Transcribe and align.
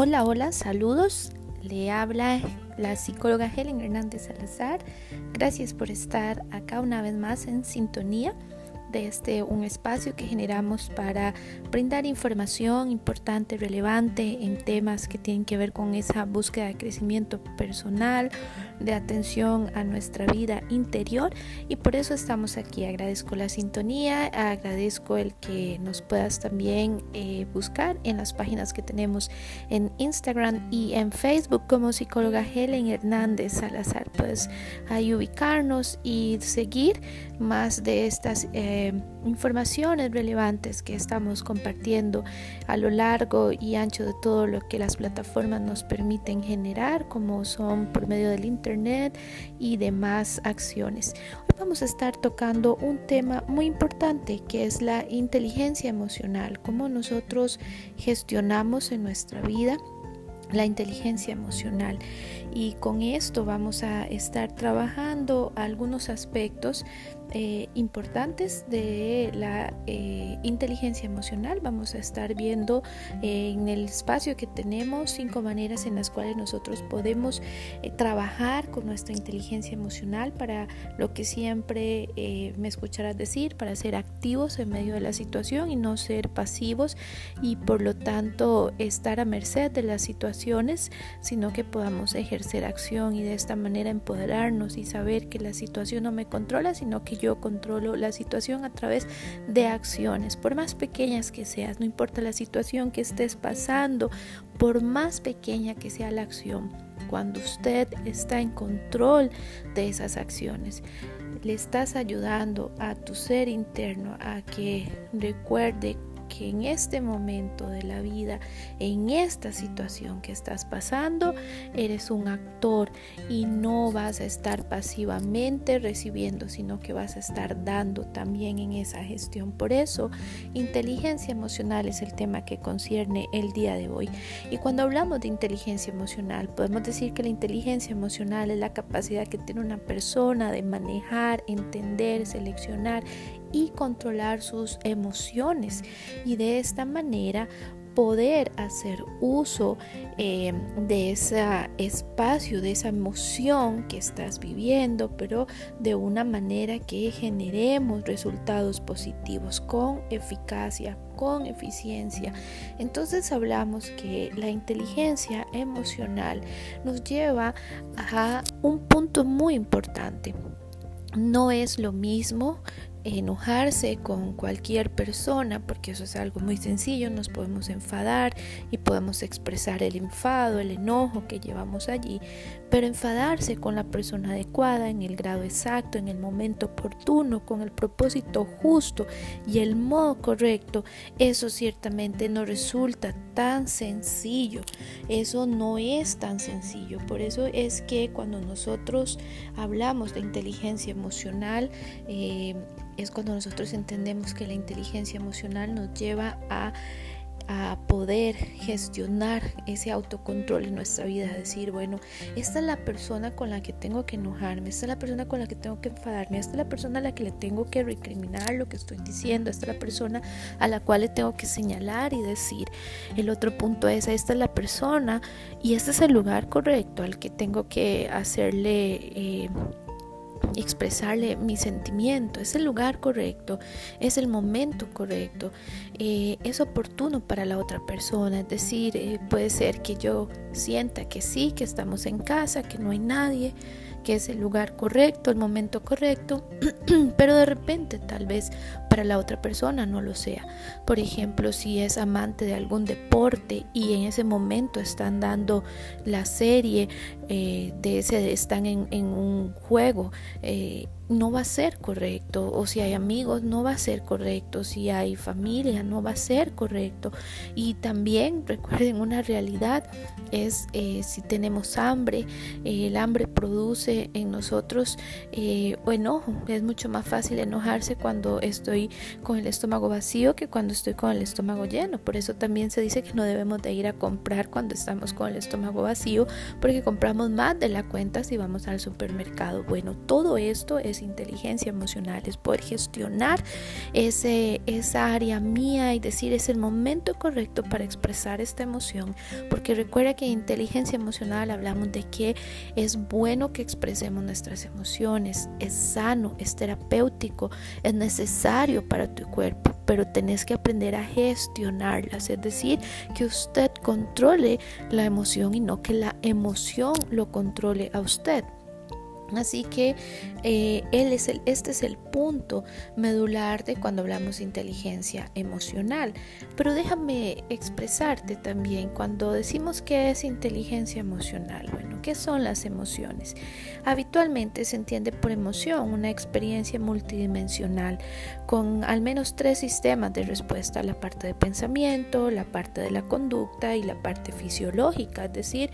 Hola, 0.00 0.22
hola, 0.22 0.52
saludos. 0.52 1.32
Le 1.60 1.90
habla 1.90 2.40
la 2.76 2.94
psicóloga 2.94 3.50
Helen 3.52 3.80
Hernández 3.80 4.26
Salazar. 4.28 4.78
Gracias 5.32 5.74
por 5.74 5.90
estar 5.90 6.44
acá 6.52 6.80
una 6.80 7.02
vez 7.02 7.14
más 7.14 7.48
en 7.48 7.64
sintonía 7.64 8.32
de 8.90 9.06
este 9.06 9.42
un 9.42 9.64
espacio 9.64 10.14
que 10.16 10.26
generamos 10.26 10.90
para 10.90 11.34
brindar 11.70 12.06
información 12.06 12.90
importante, 12.90 13.56
relevante 13.56 14.38
en 14.42 14.58
temas 14.58 15.08
que 15.08 15.18
tienen 15.18 15.44
que 15.44 15.56
ver 15.56 15.72
con 15.72 15.94
esa 15.94 16.24
búsqueda 16.24 16.66
de 16.66 16.76
crecimiento 16.76 17.40
personal, 17.56 18.30
de 18.80 18.94
atención 18.94 19.70
a 19.74 19.84
nuestra 19.84 20.26
vida 20.26 20.62
interior 20.70 21.32
y 21.68 21.76
por 21.76 21.96
eso 21.96 22.14
estamos 22.14 22.56
aquí. 22.56 22.84
Agradezco 22.84 23.36
la 23.36 23.48
sintonía, 23.48 24.26
agradezco 24.26 25.16
el 25.16 25.34
que 25.34 25.78
nos 25.80 26.02
puedas 26.02 26.40
también 26.40 27.02
eh, 27.12 27.46
buscar 27.52 27.98
en 28.04 28.16
las 28.16 28.32
páginas 28.32 28.72
que 28.72 28.82
tenemos 28.82 29.30
en 29.68 29.90
Instagram 29.98 30.68
y 30.70 30.94
en 30.94 31.12
Facebook 31.12 31.62
como 31.68 31.92
psicóloga 31.92 32.42
Helen 32.42 32.88
Hernández 32.88 33.54
Salazar. 33.54 34.10
Puedes 34.12 34.48
ahí 34.88 35.14
ubicarnos 35.14 35.98
y 36.02 36.38
seguir 36.40 37.00
más 37.38 37.82
de 37.82 38.06
estas 38.06 38.48
eh, 38.52 38.77
informaciones 39.24 40.10
relevantes 40.10 40.82
que 40.82 40.94
estamos 40.94 41.42
compartiendo 41.42 42.24
a 42.66 42.76
lo 42.76 42.90
largo 42.90 43.50
y 43.52 43.74
ancho 43.74 44.04
de 44.04 44.14
todo 44.22 44.46
lo 44.46 44.66
que 44.68 44.78
las 44.78 44.96
plataformas 44.96 45.60
nos 45.60 45.84
permiten 45.84 46.42
generar, 46.42 47.08
como 47.08 47.44
son 47.44 47.86
por 47.86 48.06
medio 48.06 48.30
del 48.30 48.44
Internet 48.44 49.18
y 49.58 49.76
demás 49.76 50.40
acciones. 50.44 51.14
Hoy 51.42 51.56
vamos 51.58 51.82
a 51.82 51.84
estar 51.84 52.16
tocando 52.16 52.76
un 52.76 52.98
tema 53.06 53.44
muy 53.48 53.66
importante 53.66 54.40
que 54.48 54.64
es 54.64 54.82
la 54.82 55.04
inteligencia 55.08 55.90
emocional, 55.90 56.60
cómo 56.60 56.88
nosotros 56.88 57.60
gestionamos 57.96 58.92
en 58.92 59.02
nuestra 59.02 59.40
vida 59.42 59.76
la 60.52 60.64
inteligencia 60.64 61.32
emocional 61.32 61.98
y 62.54 62.72
con 62.74 63.02
esto 63.02 63.44
vamos 63.44 63.82
a 63.82 64.06
estar 64.06 64.54
trabajando 64.54 65.52
algunos 65.56 66.08
aspectos 66.08 66.84
eh, 67.32 67.68
importantes 67.74 68.64
de 68.70 69.30
la 69.34 69.74
eh, 69.86 70.38
inteligencia 70.42 71.04
emocional. 71.04 71.60
Vamos 71.60 71.94
a 71.94 71.98
estar 71.98 72.34
viendo 72.34 72.82
eh, 73.22 73.50
en 73.50 73.68
el 73.68 73.84
espacio 73.84 74.34
que 74.36 74.46
tenemos 74.46 75.10
cinco 75.10 75.42
maneras 75.42 75.84
en 75.84 75.94
las 75.94 76.08
cuales 76.08 76.36
nosotros 76.36 76.82
podemos 76.88 77.42
trabajar 77.96 78.70
con 78.70 78.86
nuestra 78.86 79.14
inteligencia 79.14 79.74
emocional 79.74 80.32
para 80.32 80.68
lo 80.96 81.12
que 81.12 81.24
siempre 81.24 82.08
me 82.56 82.68
escucharás 82.68 83.16
decir, 83.16 83.56
para 83.56 83.76
ser 83.76 83.94
activos 83.94 84.58
en 84.58 84.70
medio 84.70 84.94
de 84.94 85.00
la 85.00 85.12
situación 85.12 85.70
y 85.70 85.76
no 85.76 85.96
ser 85.96 86.30
pasivos 86.30 86.96
y 87.42 87.56
por 87.56 87.82
lo 87.82 87.94
tanto 87.94 88.72
estar 88.78 89.20
a 89.20 89.24
merced 89.24 89.70
de 89.70 89.82
las 89.82 90.02
situaciones, 90.02 90.90
sino 91.20 91.52
que 91.52 91.64
podamos 91.64 92.14
ejercer 92.14 92.64
acción 92.64 93.14
y 93.14 93.22
de 93.22 93.34
esta 93.34 93.56
manera 93.56 93.90
empoderarnos 93.90 94.76
y 94.76 94.84
saber 94.84 95.28
que 95.28 95.38
la 95.38 95.52
situación 95.52 96.04
no 96.04 96.12
me 96.12 96.26
controla, 96.26 96.74
sino 96.74 97.04
que 97.04 97.17
yo 97.18 97.40
controlo 97.40 97.96
la 97.96 98.12
situación 98.12 98.64
a 98.64 98.70
través 98.70 99.06
de 99.48 99.66
acciones, 99.66 100.36
por 100.36 100.54
más 100.54 100.74
pequeñas 100.74 101.30
que 101.32 101.44
seas, 101.44 101.80
no 101.80 101.86
importa 101.86 102.20
la 102.20 102.32
situación 102.32 102.90
que 102.90 103.00
estés 103.00 103.36
pasando, 103.36 104.10
por 104.58 104.82
más 104.82 105.20
pequeña 105.20 105.74
que 105.74 105.90
sea 105.90 106.10
la 106.10 106.22
acción, 106.22 106.70
cuando 107.08 107.40
usted 107.40 107.88
está 108.04 108.40
en 108.40 108.50
control 108.50 109.30
de 109.74 109.88
esas 109.88 110.16
acciones, 110.16 110.82
le 111.42 111.54
estás 111.54 111.96
ayudando 111.96 112.72
a 112.78 112.94
tu 112.94 113.14
ser 113.14 113.48
interno 113.48 114.16
a 114.20 114.42
que 114.42 114.88
recuerde 115.12 115.96
en 116.40 116.64
este 116.64 117.00
momento 117.00 117.68
de 117.68 117.82
la 117.82 118.00
vida, 118.00 118.40
en 118.78 119.10
esta 119.10 119.52
situación 119.52 120.20
que 120.20 120.32
estás 120.32 120.64
pasando, 120.64 121.34
eres 121.74 122.10
un 122.10 122.28
actor 122.28 122.90
y 123.28 123.46
no 123.46 123.92
vas 123.92 124.20
a 124.20 124.24
estar 124.24 124.68
pasivamente 124.68 125.78
recibiendo, 125.78 126.48
sino 126.48 126.80
que 126.80 126.92
vas 126.92 127.16
a 127.16 127.20
estar 127.20 127.64
dando 127.64 128.04
también 128.06 128.58
en 128.58 128.72
esa 128.72 129.02
gestión. 129.02 129.52
Por 129.52 129.72
eso, 129.72 130.10
inteligencia 130.54 131.32
emocional 131.32 131.86
es 131.86 132.02
el 132.02 132.14
tema 132.14 132.44
que 132.44 132.58
concierne 132.58 133.26
el 133.32 133.52
día 133.52 133.74
de 133.74 133.88
hoy. 133.88 134.08
Y 134.50 134.58
cuando 134.58 134.82
hablamos 134.82 135.20
de 135.20 135.28
inteligencia 135.28 135.92
emocional, 135.92 136.48
podemos 136.48 136.82
decir 136.82 137.12
que 137.12 137.22
la 137.22 137.28
inteligencia 137.28 137.92
emocional 137.92 138.50
es 138.50 138.58
la 138.58 138.72
capacidad 138.72 139.26
que 139.26 139.38
tiene 139.38 139.60
una 139.60 139.78
persona 139.78 140.52
de 140.52 140.62
manejar, 140.62 141.42
entender, 141.46 142.26
seleccionar 142.26 143.04
y 143.52 143.70
controlar 143.70 144.42
sus 144.42 144.78
emociones 144.84 145.82
y 146.24 146.36
de 146.36 146.58
esta 146.58 146.84
manera 146.84 147.48
poder 147.98 148.52
hacer 148.56 149.04
uso 149.20 149.76
eh, 150.18 150.52
de 150.86 151.10
ese 151.10 151.44
espacio, 151.78 152.60
de 152.60 152.70
esa 152.70 152.90
emoción 152.90 153.88
que 153.88 153.98
estás 153.98 154.38
viviendo, 154.38 155.16
pero 155.16 155.48
de 155.80 155.96
una 155.96 156.22
manera 156.22 156.78
que 156.78 157.10
generemos 157.10 158.04
resultados 158.04 158.80
positivos 158.80 159.60
con 159.60 160.00
eficacia, 160.10 160.96
con 161.16 161.46
eficiencia. 161.46 162.32
Entonces 162.78 163.32
hablamos 163.32 163.90
que 163.90 164.30
la 164.36 164.48
inteligencia 164.48 165.48
emocional 165.52 166.42
nos 166.84 167.02
lleva 167.02 167.52
a 167.96 168.44
un 168.62 168.78
punto 168.86 169.24
muy 169.24 169.54
importante. 169.54 170.36
No 171.16 171.50
es 171.50 171.80
lo 171.80 171.90
mismo 171.90 172.60
enojarse 173.04 173.96
con 173.96 174.32
cualquier 174.32 174.90
persona, 174.90 175.66
porque 175.66 175.92
eso 175.92 176.04
es 176.04 176.16
algo 176.16 176.40
muy 176.40 176.56
sencillo, 176.56 177.10
nos 177.10 177.28
podemos 177.28 177.68
enfadar 177.68 178.34
y 178.70 178.78
podemos 178.78 179.22
expresar 179.22 179.82
el 179.82 179.96
enfado, 179.96 180.58
el 180.58 180.70
enojo 180.70 181.26
que 181.26 181.40
llevamos 181.40 181.88
allí, 181.88 182.20
pero 182.70 182.86
enfadarse 182.86 183.56
con 183.56 183.74
la 183.74 183.84
persona 183.84 184.32
adecuada, 184.32 184.90
en 184.90 185.02
el 185.02 185.16
grado 185.16 185.42
exacto, 185.42 185.98
en 185.98 186.08
el 186.08 186.18
momento 186.18 186.66
oportuno, 186.66 187.44
con 187.44 187.62
el 187.62 187.72
propósito 187.72 188.46
justo 188.62 189.06
y 189.46 189.60
el 189.60 189.76
modo 189.76 190.20
correcto, 190.20 190.84
eso 191.18 191.48
ciertamente 191.50 192.28
no 192.28 192.44
resulta 192.44 193.14
tan 193.34 193.68
sencillo, 193.68 194.62
eso 195.08 195.46
no 195.46 195.78
es 195.78 196.16
tan 196.18 196.40
sencillo, 196.40 196.98
por 197.06 197.20
eso 197.20 197.46
es 197.46 197.82
que 197.82 198.10
cuando 198.10 198.40
nosotros 198.40 199.18
hablamos 199.56 200.14
de 200.14 200.20
inteligencia 200.20 200.90
emocional, 200.90 201.70
eh, 202.08 202.54
es 202.98 203.10
cuando 203.10 203.32
nosotros 203.34 203.72
entendemos 203.72 204.34
que 204.34 204.46
la 204.46 204.52
inteligencia 204.52 205.18
emocional 205.18 205.74
nos 205.74 205.94
lleva 205.94 206.38
a, 206.50 206.72
poder 207.86 208.34
gestionar 208.34 209.42
ese 209.66 209.90
autocontrol 209.90 210.66
en 210.66 210.74
nuestra 210.74 211.06
vida, 211.06 211.32
decir, 211.32 211.72
bueno, 211.72 211.98
esta 212.36 212.58
es 212.58 212.64
la 212.66 212.76
persona 212.84 213.34
con 213.34 213.48
la 213.48 213.62
que 213.62 213.72
tengo 213.72 214.04
que 214.04 214.16
enojarme, 214.16 214.68
esta 214.68 214.84
es 214.84 214.88
la 214.88 214.98
persona 214.98 215.26
con 215.26 215.40
la 215.40 215.46
que 215.46 215.54
tengo 215.54 215.80
que 215.80 215.88
enfadarme, 215.88 216.38
esta 216.38 216.50
es 216.52 216.58
la 216.58 216.68
persona 216.68 216.98
a 216.98 217.02
la 217.02 217.14
que 217.14 217.24
le 217.24 217.32
tengo 217.32 217.64
que 217.64 217.82
recriminar 217.82 218.52
lo 218.52 218.68
que 218.68 218.76
estoy 218.76 218.98
diciendo, 218.98 219.48
esta 219.48 219.64
es 219.64 219.72
la 219.72 219.78
persona 219.78 220.20
a 220.58 220.68
la 220.68 220.80
cual 220.80 221.00
le 221.00 221.08
tengo 221.08 221.38
que 221.38 221.46
señalar 221.46 222.12
y 222.12 222.20
decir. 222.20 222.68
El 223.16 223.30
otro 223.30 223.56
punto 223.56 223.88
es, 223.88 224.08
esta 224.08 224.34
es 224.34 224.38
la 224.38 224.52
persona 224.52 225.22
y 225.62 225.72
este 225.72 225.92
es 225.92 226.02
el 226.02 226.12
lugar 226.12 226.50
correcto 226.50 227.02
al 227.02 227.18
que 227.18 227.30
tengo 227.30 227.66
que 227.66 228.10
hacerle... 228.12 228.96
Eh, 229.14 229.48
expresarle 230.56 231.36
mi 231.36 231.56
sentimiento, 231.56 232.40
es 232.40 232.54
el 232.54 232.64
lugar 232.64 233.00
correcto, 233.00 233.58
es 234.00 234.18
el 234.18 234.28
momento 234.28 234.86
correcto, 234.92 235.52
eh, 235.98 236.38
es 236.44 236.60
oportuno 236.60 237.20
para 237.20 237.44
la 237.44 237.58
otra 237.58 237.84
persona, 237.86 238.40
es 238.40 238.48
decir, 238.48 238.96
eh, 238.96 239.18
puede 239.28 239.50
ser 239.50 239.82
que 239.82 239.96
yo 239.96 240.28
sienta 240.52 241.08
que 241.08 241.20
sí, 241.20 241.52
que 241.52 241.64
estamos 241.64 242.06
en 242.06 242.18
casa, 242.18 242.62
que 242.62 242.78
no 242.78 242.90
hay 242.90 242.98
nadie, 242.98 243.54
que 244.08 244.14
es 244.14 244.30
el 244.30 244.40
lugar 244.40 244.74
correcto, 244.74 245.30
el 245.30 245.36
momento 245.36 245.84
correcto, 245.84 246.42
pero 247.18 247.36
de 247.36 247.44
repente 247.44 247.98
tal 247.98 248.24
vez 248.24 248.50
para 248.88 249.04
la 249.04 249.18
otra 249.18 249.42
persona 249.42 249.84
no 249.84 250.00
lo 250.00 250.14
sea. 250.14 250.46
Por 250.86 250.98
ejemplo, 250.98 251.52
si 251.52 251.80
es 251.80 251.98
amante 251.98 252.46
de 252.46 252.54
algún 252.54 252.86
deporte 252.86 253.66
y 253.74 253.92
en 253.92 254.04
ese 254.04 254.24
momento 254.24 254.80
están 254.80 255.20
dando 255.20 255.62
la 256.06 256.24
serie 256.24 256.88
eh, 257.28 257.74
de 257.82 257.98
ese, 257.98 258.32
están 258.32 258.64
en, 258.64 259.04
un 259.04 259.52
juego. 259.52 260.10
Eh, 260.40 260.88
no 261.08 261.30
va 261.30 261.40
a 261.40 261.44
ser 261.44 261.78
correcto. 261.78 262.52
O 262.52 262.66
si 262.66 262.80
hay 262.80 262.92
amigos, 262.92 263.42
no 263.42 263.62
va 263.62 263.72
a 263.72 263.78
ser 263.78 264.02
correcto. 264.02 264.64
Si 264.64 264.90
hay 264.90 265.16
familia, 265.16 265.82
no 265.82 266.02
va 266.02 266.10
a 266.10 266.16
ser 266.16 266.52
correcto. 266.52 267.12
Y 267.54 267.74
también 267.74 268.44
recuerden 268.46 269.00
una 269.00 269.22
realidad 269.22 269.84
es 270.30 270.66
eh, 270.74 271.02
si 271.02 271.22
tenemos 271.22 271.78
hambre, 271.78 272.26
el 272.64 272.96
hambre 272.96 273.26
produce 273.26 274.10
en 274.14 274.30
nosotros 274.30 274.98
eh, 275.32 275.76
enojo. 275.86 276.34
Es 276.46 276.62
mucho 276.62 276.88
más 276.88 277.06
fácil 277.06 277.38
enojarse 277.38 277.96
cuando 277.96 278.40
estoy 278.40 278.90
con 279.22 279.38
el 279.38 279.46
estómago 279.46 279.88
vacío 279.88 280.36
que 280.36 280.48
cuando 280.48 280.72
estoy 280.72 280.94
con 280.94 281.12
el 281.12 281.22
estómago 281.22 281.64
lleno. 281.64 281.98
Por 281.98 282.16
eso 282.16 282.34
también 282.34 282.70
se 282.70 282.80
dice 282.80 283.02
que 283.02 283.14
no 283.14 283.24
debemos 283.24 283.62
de 283.62 283.72
ir 283.72 283.86
a 283.86 283.94
comprar 283.94 284.50
cuando 284.50 284.74
estamos 284.74 285.12
con 285.12 285.28
el 285.30 285.36
estómago 285.36 285.82
vacío 285.82 286.26
porque 286.60 286.82
compramos 286.82 287.30
más 287.30 287.58
de 287.58 287.68
la 287.68 287.88
cuenta 287.88 288.24
si 288.24 288.36
vamos 288.36 288.68
al 288.68 288.80
supermercado. 288.80 289.64
Bueno, 289.64 289.96
todo 290.06 290.36
esto 290.36 290.78
es 290.78 290.97
inteligencia 291.04 291.70
emocional, 291.70 292.22
es 292.26 292.36
poder 292.36 292.62
gestionar 292.62 293.42
ese, 293.92 294.60
esa 294.66 295.12
área 295.12 295.40
mía 295.40 295.94
y 295.94 296.00
decir 296.00 296.32
es 296.32 296.48
el 296.48 296.58
momento 296.58 297.14
correcto 297.14 297.62
para 297.62 297.84
expresar 297.84 298.40
esta 298.40 298.62
emoción, 298.62 299.14
porque 299.50 299.74
recuerda 299.74 300.14
que 300.14 300.26
en 300.26 300.32
inteligencia 300.32 300.96
emocional 300.96 301.50
hablamos 301.50 301.92
de 301.92 302.02
que 302.04 302.36
es 302.76 302.96
bueno 303.08 303.52
que 303.52 303.62
expresemos 303.62 304.22
nuestras 304.22 304.64
emociones, 304.64 305.48
es 305.58 305.72
sano, 305.72 306.36
es 306.38 306.56
terapéutico, 306.56 307.50
es 307.82 307.94
necesario 307.94 308.86
para 308.88 309.12
tu 309.14 309.24
cuerpo, 309.30 309.74
pero 309.86 310.06
tenés 310.06 310.44
que 310.44 310.54
aprender 310.54 310.94
a 310.94 311.04
gestionarlas, 311.04 312.30
es 312.30 312.40
decir, 312.40 312.78
que 313.16 313.24
usted 313.24 313.70
controle 313.82 314.58
la 314.90 315.04
emoción 315.04 315.54
y 315.54 315.60
no 315.60 315.82
que 315.82 315.94
la 315.94 316.16
emoción 316.22 316.94
lo 317.10 317.30
controle 317.30 317.90
a 317.92 318.00
usted. 318.00 318.44
Así 319.36 319.64
que 319.64 319.94
eh, 320.42 320.82
él 320.92 321.12
es 321.12 321.28
el, 321.28 321.42
este 321.44 321.70
es 321.72 321.82
el 321.82 321.96
punto 321.96 322.64
medular 322.96 323.64
de 323.64 323.76
cuando 323.76 324.02
hablamos 324.02 324.38
de 324.38 324.44
inteligencia 324.44 325.30
emocional. 325.34 326.14
Pero 326.56 326.74
déjame 326.74 327.44
expresarte 327.48 328.36
también 328.36 328.88
cuando 328.88 329.32
decimos 329.32 329.82
que 329.82 330.10
es 330.10 330.24
inteligencia 330.24 331.00
emocional. 331.00 331.68
Bueno, 331.72 332.00
¿qué 332.02 332.14
son 332.14 332.44
las 332.44 332.64
emociones? 332.64 333.34
Habitualmente 333.84 334.64
se 334.64 334.76
entiende 334.76 335.12
por 335.12 335.30
emoción 335.30 335.92
una 335.92 336.10
experiencia 336.10 336.78
multidimensional 336.78 337.98
con 338.46 338.84
al 338.84 339.00
menos 339.00 339.36
tres 339.36 339.58
sistemas 339.58 340.12
de 340.12 340.24
respuesta, 340.24 340.82
la 340.82 340.98
parte 340.98 341.26
de 341.26 341.34
pensamiento, 341.34 342.30
la 342.30 342.44
parte 342.44 342.80
de 342.80 342.90
la 342.90 343.02
conducta 343.02 343.76
y 343.76 343.82
la 343.82 344.00
parte 344.02 344.32
fisiológica, 344.32 345.26
es 345.26 345.32
decir, 345.32 345.70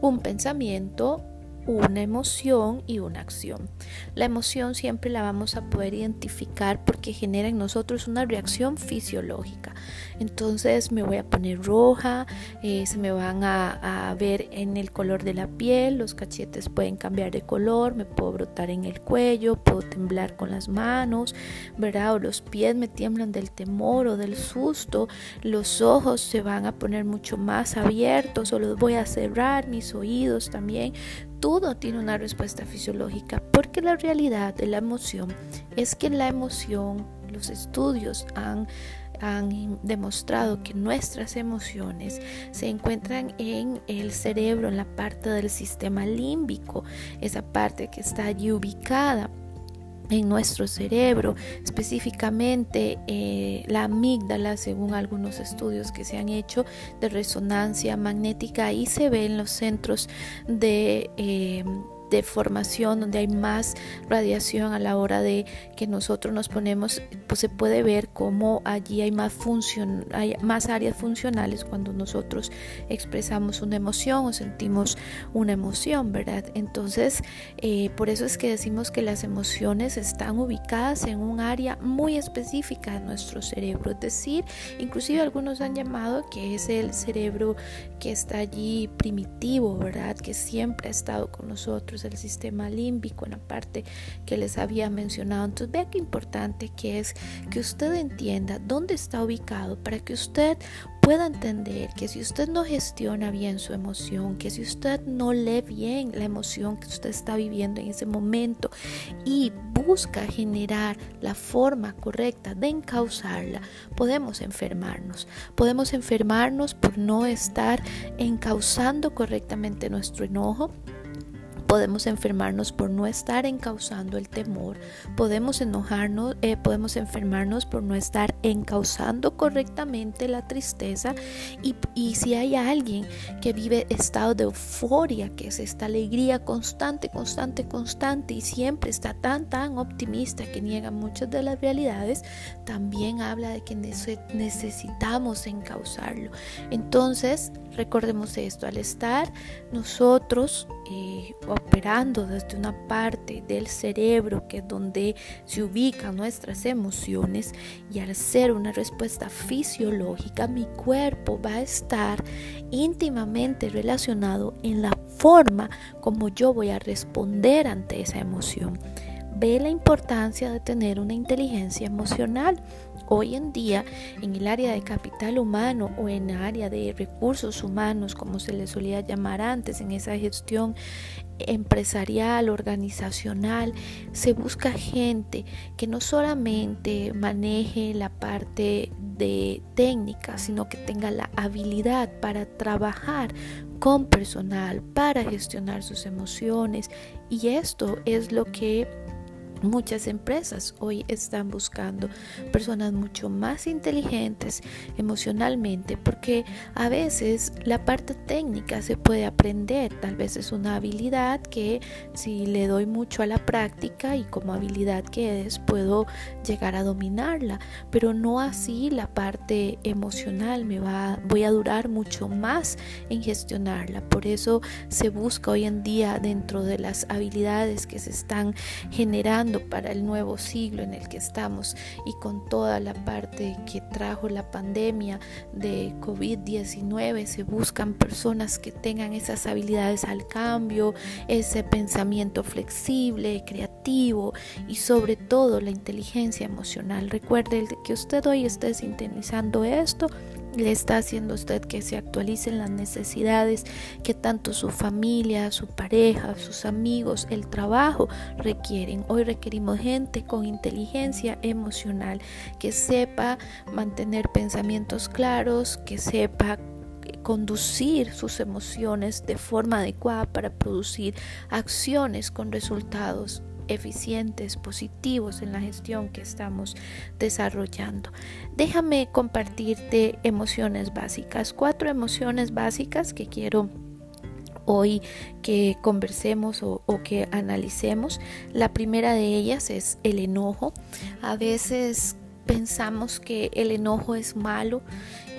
un 0.00 0.20
pensamiento, 0.20 1.22
una 1.70 2.02
emoción 2.02 2.82
y 2.86 2.98
una 2.98 3.20
acción. 3.20 3.68
La 4.14 4.24
emoción 4.24 4.74
siempre 4.74 5.10
la 5.10 5.22
vamos 5.22 5.56
a 5.56 5.70
poder 5.70 5.94
identificar 5.94 6.84
porque 6.84 7.12
genera 7.12 7.48
en 7.48 7.58
nosotros 7.58 8.08
una 8.08 8.24
reacción 8.24 8.76
fisiológica. 8.76 9.74
Entonces 10.18 10.92
me 10.92 11.02
voy 11.02 11.16
a 11.16 11.24
poner 11.24 11.62
roja, 11.62 12.26
eh, 12.62 12.84
se 12.86 12.98
me 12.98 13.12
van 13.12 13.44
a, 13.44 14.16
ver 14.18 14.48
en 14.50 14.76
el 14.76 14.90
color 14.90 15.22
de 15.22 15.34
la 15.34 15.46
piel, 15.46 15.98
los 15.98 16.14
cachetes 16.14 16.68
pueden 16.68 16.96
cambiar 16.96 17.30
de 17.30 17.42
color, 17.42 17.94
me 17.94 18.04
puedo 18.04 18.32
brotar 18.32 18.70
en 18.70 18.84
el 18.84 19.00
cuello, 19.00 19.56
puedo 19.56 19.82
temblar 19.82 20.36
con 20.36 20.50
las 20.50 20.68
manos, 20.68 21.34
¿verdad? 21.78 22.14
O 22.14 22.18
los 22.18 22.40
pies 22.40 22.74
me 22.74 22.88
tiemblan 22.88 23.32
del 23.32 23.50
temor 23.50 24.08
o 24.08 24.16
del 24.16 24.36
susto, 24.36 25.08
los 25.42 25.80
ojos 25.80 26.20
se 26.20 26.42
van 26.42 26.66
a 26.66 26.72
poner 26.72 27.04
mucho 27.04 27.36
más 27.36 27.76
abiertos 27.76 28.52
o 28.52 28.58
los 28.58 28.76
voy 28.76 28.94
a 28.94 29.06
cerrar, 29.06 29.68
mis 29.68 29.94
oídos 29.94 30.50
también 30.50 30.92
todo 31.40 31.74
tiene 31.74 31.98
una 31.98 32.18
respuesta 32.18 32.64
fisiológica, 32.64 33.42
porque 33.52 33.80
la 33.80 33.96
realidad 33.96 34.54
de 34.54 34.66
la 34.66 34.78
emoción 34.78 35.34
es 35.76 35.94
que 35.94 36.10
la 36.10 36.28
emoción, 36.28 37.06
los 37.32 37.50
estudios 37.50 38.26
han, 38.34 38.68
han 39.20 39.78
demostrado 39.82 40.62
que 40.62 40.74
nuestras 40.74 41.36
emociones 41.36 42.20
se 42.52 42.68
encuentran 42.68 43.34
en 43.38 43.80
el 43.88 44.12
cerebro, 44.12 44.68
en 44.68 44.76
la 44.76 44.84
parte 44.84 45.30
del 45.30 45.50
sistema 45.50 46.06
límbico, 46.06 46.84
esa 47.20 47.42
parte 47.42 47.88
que 47.88 48.00
está 48.00 48.26
allí 48.26 48.52
ubicada 48.52 49.30
en 50.10 50.28
nuestro 50.28 50.66
cerebro, 50.66 51.34
específicamente 51.62 52.98
eh, 53.06 53.64
la 53.68 53.84
amígdala, 53.84 54.56
según 54.56 54.94
algunos 54.94 55.40
estudios 55.40 55.92
que 55.92 56.04
se 56.04 56.18
han 56.18 56.28
hecho 56.28 56.64
de 57.00 57.08
resonancia 57.08 57.96
magnética, 57.96 58.66
ahí 58.66 58.86
se 58.86 59.08
ve 59.10 59.26
en 59.26 59.38
los 59.38 59.50
centros 59.50 60.08
de... 60.46 61.10
Eh, 61.16 61.64
de 62.10 62.22
formación, 62.22 63.00
donde 63.00 63.18
hay 63.18 63.28
más 63.28 63.74
radiación 64.08 64.72
a 64.72 64.78
la 64.78 64.96
hora 64.96 65.22
de 65.22 65.46
que 65.76 65.86
nosotros 65.86 66.34
nos 66.34 66.48
ponemos, 66.48 67.02
pues 67.26 67.40
se 67.40 67.48
puede 67.48 67.82
ver 67.82 68.08
cómo 68.08 68.62
allí 68.64 69.00
hay 69.00 69.12
más, 69.12 69.32
función, 69.32 70.06
hay 70.12 70.36
más 70.42 70.68
áreas 70.68 70.96
funcionales 70.96 71.64
cuando 71.64 71.92
nosotros 71.92 72.50
expresamos 72.88 73.62
una 73.62 73.76
emoción 73.76 74.26
o 74.26 74.32
sentimos 74.32 74.98
una 75.32 75.52
emoción, 75.52 76.12
¿verdad? 76.12 76.44
Entonces, 76.54 77.22
eh, 77.58 77.90
por 77.96 78.08
eso 78.08 78.24
es 78.24 78.38
que 78.38 78.50
decimos 78.50 78.90
que 78.90 79.02
las 79.02 79.24
emociones 79.24 79.96
están 79.96 80.38
ubicadas 80.38 81.04
en 81.04 81.20
un 81.20 81.40
área 81.40 81.76
muy 81.76 82.16
específica 82.16 82.94
de 82.94 83.00
nuestro 83.00 83.42
cerebro, 83.42 83.92
es 83.92 84.00
decir, 84.00 84.44
inclusive 84.78 85.20
algunos 85.20 85.60
han 85.60 85.74
llamado 85.74 86.28
que 86.30 86.54
es 86.54 86.68
el 86.68 86.92
cerebro 86.92 87.56
que 87.98 88.12
está 88.12 88.38
allí 88.38 88.88
primitivo, 88.96 89.76
¿verdad? 89.76 90.16
Que 90.16 90.34
siempre 90.34 90.88
ha 90.88 90.90
estado 90.90 91.30
con 91.30 91.48
nosotros 91.48 91.99
el 92.04 92.16
sistema 92.16 92.70
límbico, 92.70 93.24
en 93.24 93.32
la 93.32 93.38
parte 93.38 93.84
que 94.26 94.36
les 94.36 94.58
había 94.58 94.90
mencionado. 94.90 95.44
Entonces 95.44 95.72
vea 95.72 95.90
qué 95.90 95.98
importante 95.98 96.70
que 96.76 96.98
es 96.98 97.14
que 97.50 97.60
usted 97.60 97.94
entienda 97.94 98.58
dónde 98.58 98.94
está 98.94 99.22
ubicado 99.22 99.78
para 99.82 99.98
que 99.98 100.12
usted 100.12 100.58
pueda 101.00 101.26
entender 101.26 101.90
que 101.96 102.08
si 102.08 102.20
usted 102.20 102.48
no 102.48 102.64
gestiona 102.64 103.30
bien 103.30 103.58
su 103.58 103.72
emoción, 103.72 104.36
que 104.36 104.50
si 104.50 104.62
usted 104.62 105.00
no 105.06 105.32
lee 105.32 105.62
bien 105.62 106.12
la 106.14 106.24
emoción 106.24 106.76
que 106.76 106.86
usted 106.86 107.10
está 107.10 107.36
viviendo 107.36 107.80
en 107.80 107.88
ese 107.88 108.06
momento 108.06 108.70
y 109.24 109.52
busca 109.72 110.26
generar 110.26 110.96
la 111.20 111.34
forma 111.34 111.94
correcta 111.94 112.54
de 112.54 112.68
encauzarla, 112.68 113.60
podemos 113.96 114.40
enfermarnos. 114.40 115.26
Podemos 115.54 115.92
enfermarnos 115.94 116.74
por 116.74 116.98
no 116.98 117.26
estar 117.26 117.82
encauzando 118.18 119.14
correctamente 119.14 119.90
nuestro 119.90 120.24
enojo 120.24 120.70
Podemos 121.70 122.08
enfermarnos 122.08 122.72
por 122.72 122.90
no 122.90 123.06
estar 123.06 123.46
encauzando 123.46 124.18
el 124.18 124.28
temor. 124.28 124.76
Podemos 125.16 125.60
enojarnos, 125.60 126.36
eh, 126.42 126.56
podemos 126.56 126.96
enfermarnos 126.96 127.64
por 127.64 127.84
no 127.84 127.94
estar 127.94 128.34
encauzando 128.42 129.36
correctamente 129.36 130.26
la 130.26 130.48
tristeza. 130.48 131.14
Y, 131.62 131.76
y 131.94 132.16
si 132.16 132.34
hay 132.34 132.56
alguien 132.56 133.06
que 133.40 133.52
vive 133.52 133.86
estado 133.88 134.34
de 134.34 134.42
euforia, 134.42 135.28
que 135.36 135.46
es 135.46 135.60
esta 135.60 135.86
alegría 135.86 136.44
constante, 136.44 137.08
constante, 137.08 137.68
constante 137.68 138.34
y 138.34 138.40
siempre 138.40 138.90
está 138.90 139.14
tan, 139.14 139.48
tan 139.48 139.78
optimista 139.78 140.50
que 140.50 140.60
niega 140.60 140.90
muchas 140.90 141.30
de 141.30 141.44
las 141.44 141.60
realidades, 141.60 142.24
también 142.66 143.20
habla 143.20 143.50
de 143.50 143.62
que 143.62 143.76
necesitamos 143.76 145.46
encauzarlo. 145.46 146.32
Entonces, 146.72 147.52
recordemos 147.76 148.36
esto, 148.36 148.66
al 148.66 148.76
estar 148.76 149.32
nosotros 149.70 150.66
eh, 150.90 151.32
operando 151.66 152.26
desde 152.26 152.56
una 152.56 152.74
parte 152.88 153.42
del 153.46 153.66
cerebro 153.66 154.46
que 154.48 154.58
es 154.58 154.68
donde 154.68 155.14
se 155.44 155.62
ubican 155.62 156.16
nuestras 156.16 156.64
emociones 156.66 157.52
y 157.92 158.00
al 158.00 158.14
ser 158.14 158.52
una 158.52 158.72
respuesta 158.72 159.28
fisiológica 159.28 160.46
mi 160.46 160.64
cuerpo 160.64 161.40
va 161.40 161.54
a 161.54 161.62
estar 161.62 162.22
íntimamente 162.70 163.68
relacionado 163.68 164.54
en 164.62 164.82
la 164.82 164.96
forma 165.18 165.70
como 166.00 166.28
yo 166.28 166.52
voy 166.52 166.70
a 166.70 166.78
responder 166.78 167.66
ante 167.66 168.00
esa 168.00 168.18
emoción. 168.18 168.78
Ve 169.36 169.58
la 169.58 169.70
importancia 169.70 170.50
de 170.50 170.60
tener 170.60 171.00
una 171.00 171.14
inteligencia 171.14 171.86
emocional 171.86 172.62
hoy 173.08 173.34
en 173.34 173.52
día 173.52 173.84
en 174.22 174.34
el 174.34 174.46
área 174.46 174.72
de 174.72 174.82
capital 174.82 175.38
humano 175.38 175.90
o 175.98 176.08
en 176.08 176.30
el 176.30 176.42
área 176.42 176.70
de 176.70 176.94
recursos 176.96 177.62
humanos, 177.62 178.14
como 178.14 178.38
se 178.38 178.52
le 178.52 178.66
solía 178.66 179.00
llamar 179.00 179.40
antes, 179.40 179.80
en 179.80 179.92
esa 179.92 180.16
gestión 180.16 180.74
empresarial, 181.46 182.48
organizacional, 182.48 183.72
se 184.12 184.32
busca 184.32 184.72
gente 184.72 185.44
que 185.76 185.86
no 185.86 186.00
solamente 186.00 187.12
maneje 187.12 187.94
la 187.94 188.08
parte 188.10 188.92
de 189.16 189.62
técnica, 189.74 190.38
sino 190.38 190.68
que 190.68 190.78
tenga 190.78 191.10
la 191.10 191.30
habilidad 191.36 192.10
para 192.20 192.46
trabajar 192.46 193.34
con 193.78 194.06
personal, 194.06 194.82
para 194.82 195.24
gestionar 195.24 195.82
sus 195.82 196.06
emociones. 196.06 196.90
Y 197.28 197.48
esto 197.48 197.98
es 198.04 198.32
lo 198.32 198.44
que 198.44 198.88
Muchas 199.62 200.06
empresas 200.06 200.74
hoy 200.78 201.04
están 201.06 201.50
buscando 201.50 202.08
personas 202.50 202.94
mucho 202.94 203.28
más 203.28 203.66
inteligentes 203.66 204.62
emocionalmente 204.96 205.98
porque 205.98 206.46
a 206.74 206.88
veces 206.88 207.52
la 207.64 207.84
parte 207.84 208.14
técnica 208.14 208.80
se 208.80 208.96
puede 208.96 209.26
aprender, 209.26 209.92
tal 210.00 210.16
vez 210.16 210.38
es 210.38 210.52
una 210.52 210.76
habilidad 210.76 211.42
que 211.42 211.80
si 212.14 212.46
le 212.46 212.68
doy 212.68 212.86
mucho 212.86 213.22
a 213.22 213.26
la 213.26 213.36
práctica 213.36 214.16
y 214.16 214.24
como 214.24 214.54
habilidad 214.54 215.04
que 215.04 215.42
es 215.46 215.58
puedo 215.58 216.06
llegar 216.46 216.74
a 216.74 216.82
dominarla, 216.82 217.60
pero 217.90 218.14
no 218.14 218.40
así 218.40 218.88
la 218.88 219.12
parte 219.12 219.78
emocional 219.82 220.64
me 220.64 220.80
va 220.80 221.20
voy 221.28 221.44
a 221.44 221.50
durar 221.50 221.90
mucho 221.90 222.28
más 222.28 222.78
en 223.10 223.22
gestionarla. 223.22 224.00
Por 224.08 224.26
eso 224.26 224.62
se 224.88 225.10
busca 225.10 225.50
hoy 225.50 225.64
en 225.64 225.82
día 225.82 226.18
dentro 226.18 226.62
de 226.62 226.78
las 226.78 227.04
habilidades 227.10 227.86
que 227.86 227.98
se 227.98 228.08
están 228.08 228.54
generando 228.90 229.49
para 229.58 229.90
el 229.90 230.06
nuevo 230.06 230.38
siglo 230.38 230.84
en 230.84 230.94
el 230.94 231.08
que 231.08 231.16
estamos 231.16 231.76
y 232.06 232.12
con 232.20 232.48
toda 232.48 232.78
la 232.78 232.94
parte 232.94 233.56
que 233.70 233.80
trajo 233.80 234.28
la 234.28 234.52
pandemia 234.52 235.18
de 235.52 235.92
COVID-19 236.00 237.26
se 237.26 237.42
buscan 237.42 237.94
personas 237.94 238.60
que 238.60 238.70
tengan 238.70 239.12
esas 239.12 239.46
habilidades 239.46 240.04
al 240.04 240.28
cambio, 240.28 240.94
ese 241.26 241.64
pensamiento 241.64 242.44
flexible, 242.44 243.42
creativo 243.44 244.34
y 244.68 244.76
sobre 244.76 245.16
todo 245.16 245.60
la 245.60 245.70
inteligencia 245.70 246.46
emocional. 246.46 247.10
Recuerde 247.10 247.66
que 247.84 247.92
usted 247.92 248.24
hoy 248.26 248.44
esté 248.44 248.74
sintonizando 248.74 249.64
esto 249.64 250.08
le 250.56 250.70
está 250.72 250.98
haciendo 250.98 251.34
a 251.34 251.36
usted 251.36 251.62
que 251.62 251.82
se 251.82 251.96
actualicen 251.96 252.58
las 252.58 252.70
necesidades 252.70 253.64
que 254.02 254.14
tanto 254.14 254.52
su 254.52 254.70
familia, 254.70 255.50
su 255.50 255.66
pareja, 255.66 256.34
sus 256.36 256.64
amigos, 256.64 257.26
el 257.30 257.46
trabajo 257.46 258.08
requieren. 258.38 259.04
Hoy 259.08 259.24
requerimos 259.24 259.78
gente 259.78 260.24
con 260.24 260.44
inteligencia 260.44 261.38
emocional 261.42 262.20
que 262.58 262.72
sepa 262.72 263.38
mantener 263.72 264.28
pensamientos 264.32 265.08
claros, 265.08 265.78
que 265.86 265.98
sepa 265.98 266.58
conducir 267.22 268.12
sus 268.12 268.40
emociones 268.40 269.24
de 269.26 269.36
forma 269.36 269.78
adecuada 269.78 270.26
para 270.26 270.50
producir 270.50 271.14
acciones 271.50 272.30
con 272.30 272.52
resultados 272.52 273.42
eficientes, 273.70 274.56
positivos 274.56 275.42
en 275.42 275.52
la 275.52 275.60
gestión 275.60 276.08
que 276.08 276.20
estamos 276.20 276.76
desarrollando. 277.18 278.12
Déjame 278.56 279.08
compartirte 279.10 280.18
emociones 280.22 280.92
básicas, 280.92 281.52
cuatro 281.52 281.88
emociones 281.88 282.52
básicas 282.52 283.14
que 283.14 283.26
quiero 283.26 283.70
hoy 284.66 285.02
que 285.42 285.76
conversemos 285.82 286.62
o, 286.62 286.82
o, 286.86 287.02
que 287.02 287.28
analicemos. 287.32 288.20
La 288.52 288.72
primera 288.72 289.14
de 289.14 289.24
ellas 289.24 289.70
es 289.70 289.98
el 290.04 290.18
enojo. 290.18 290.72
A 291.22 291.36
veces 291.36 292.16
pensamos 292.46 293.20
que 293.20 293.50
el 293.54 293.70
enojo 293.70 294.14
es 294.14 294.36
malo 294.36 294.82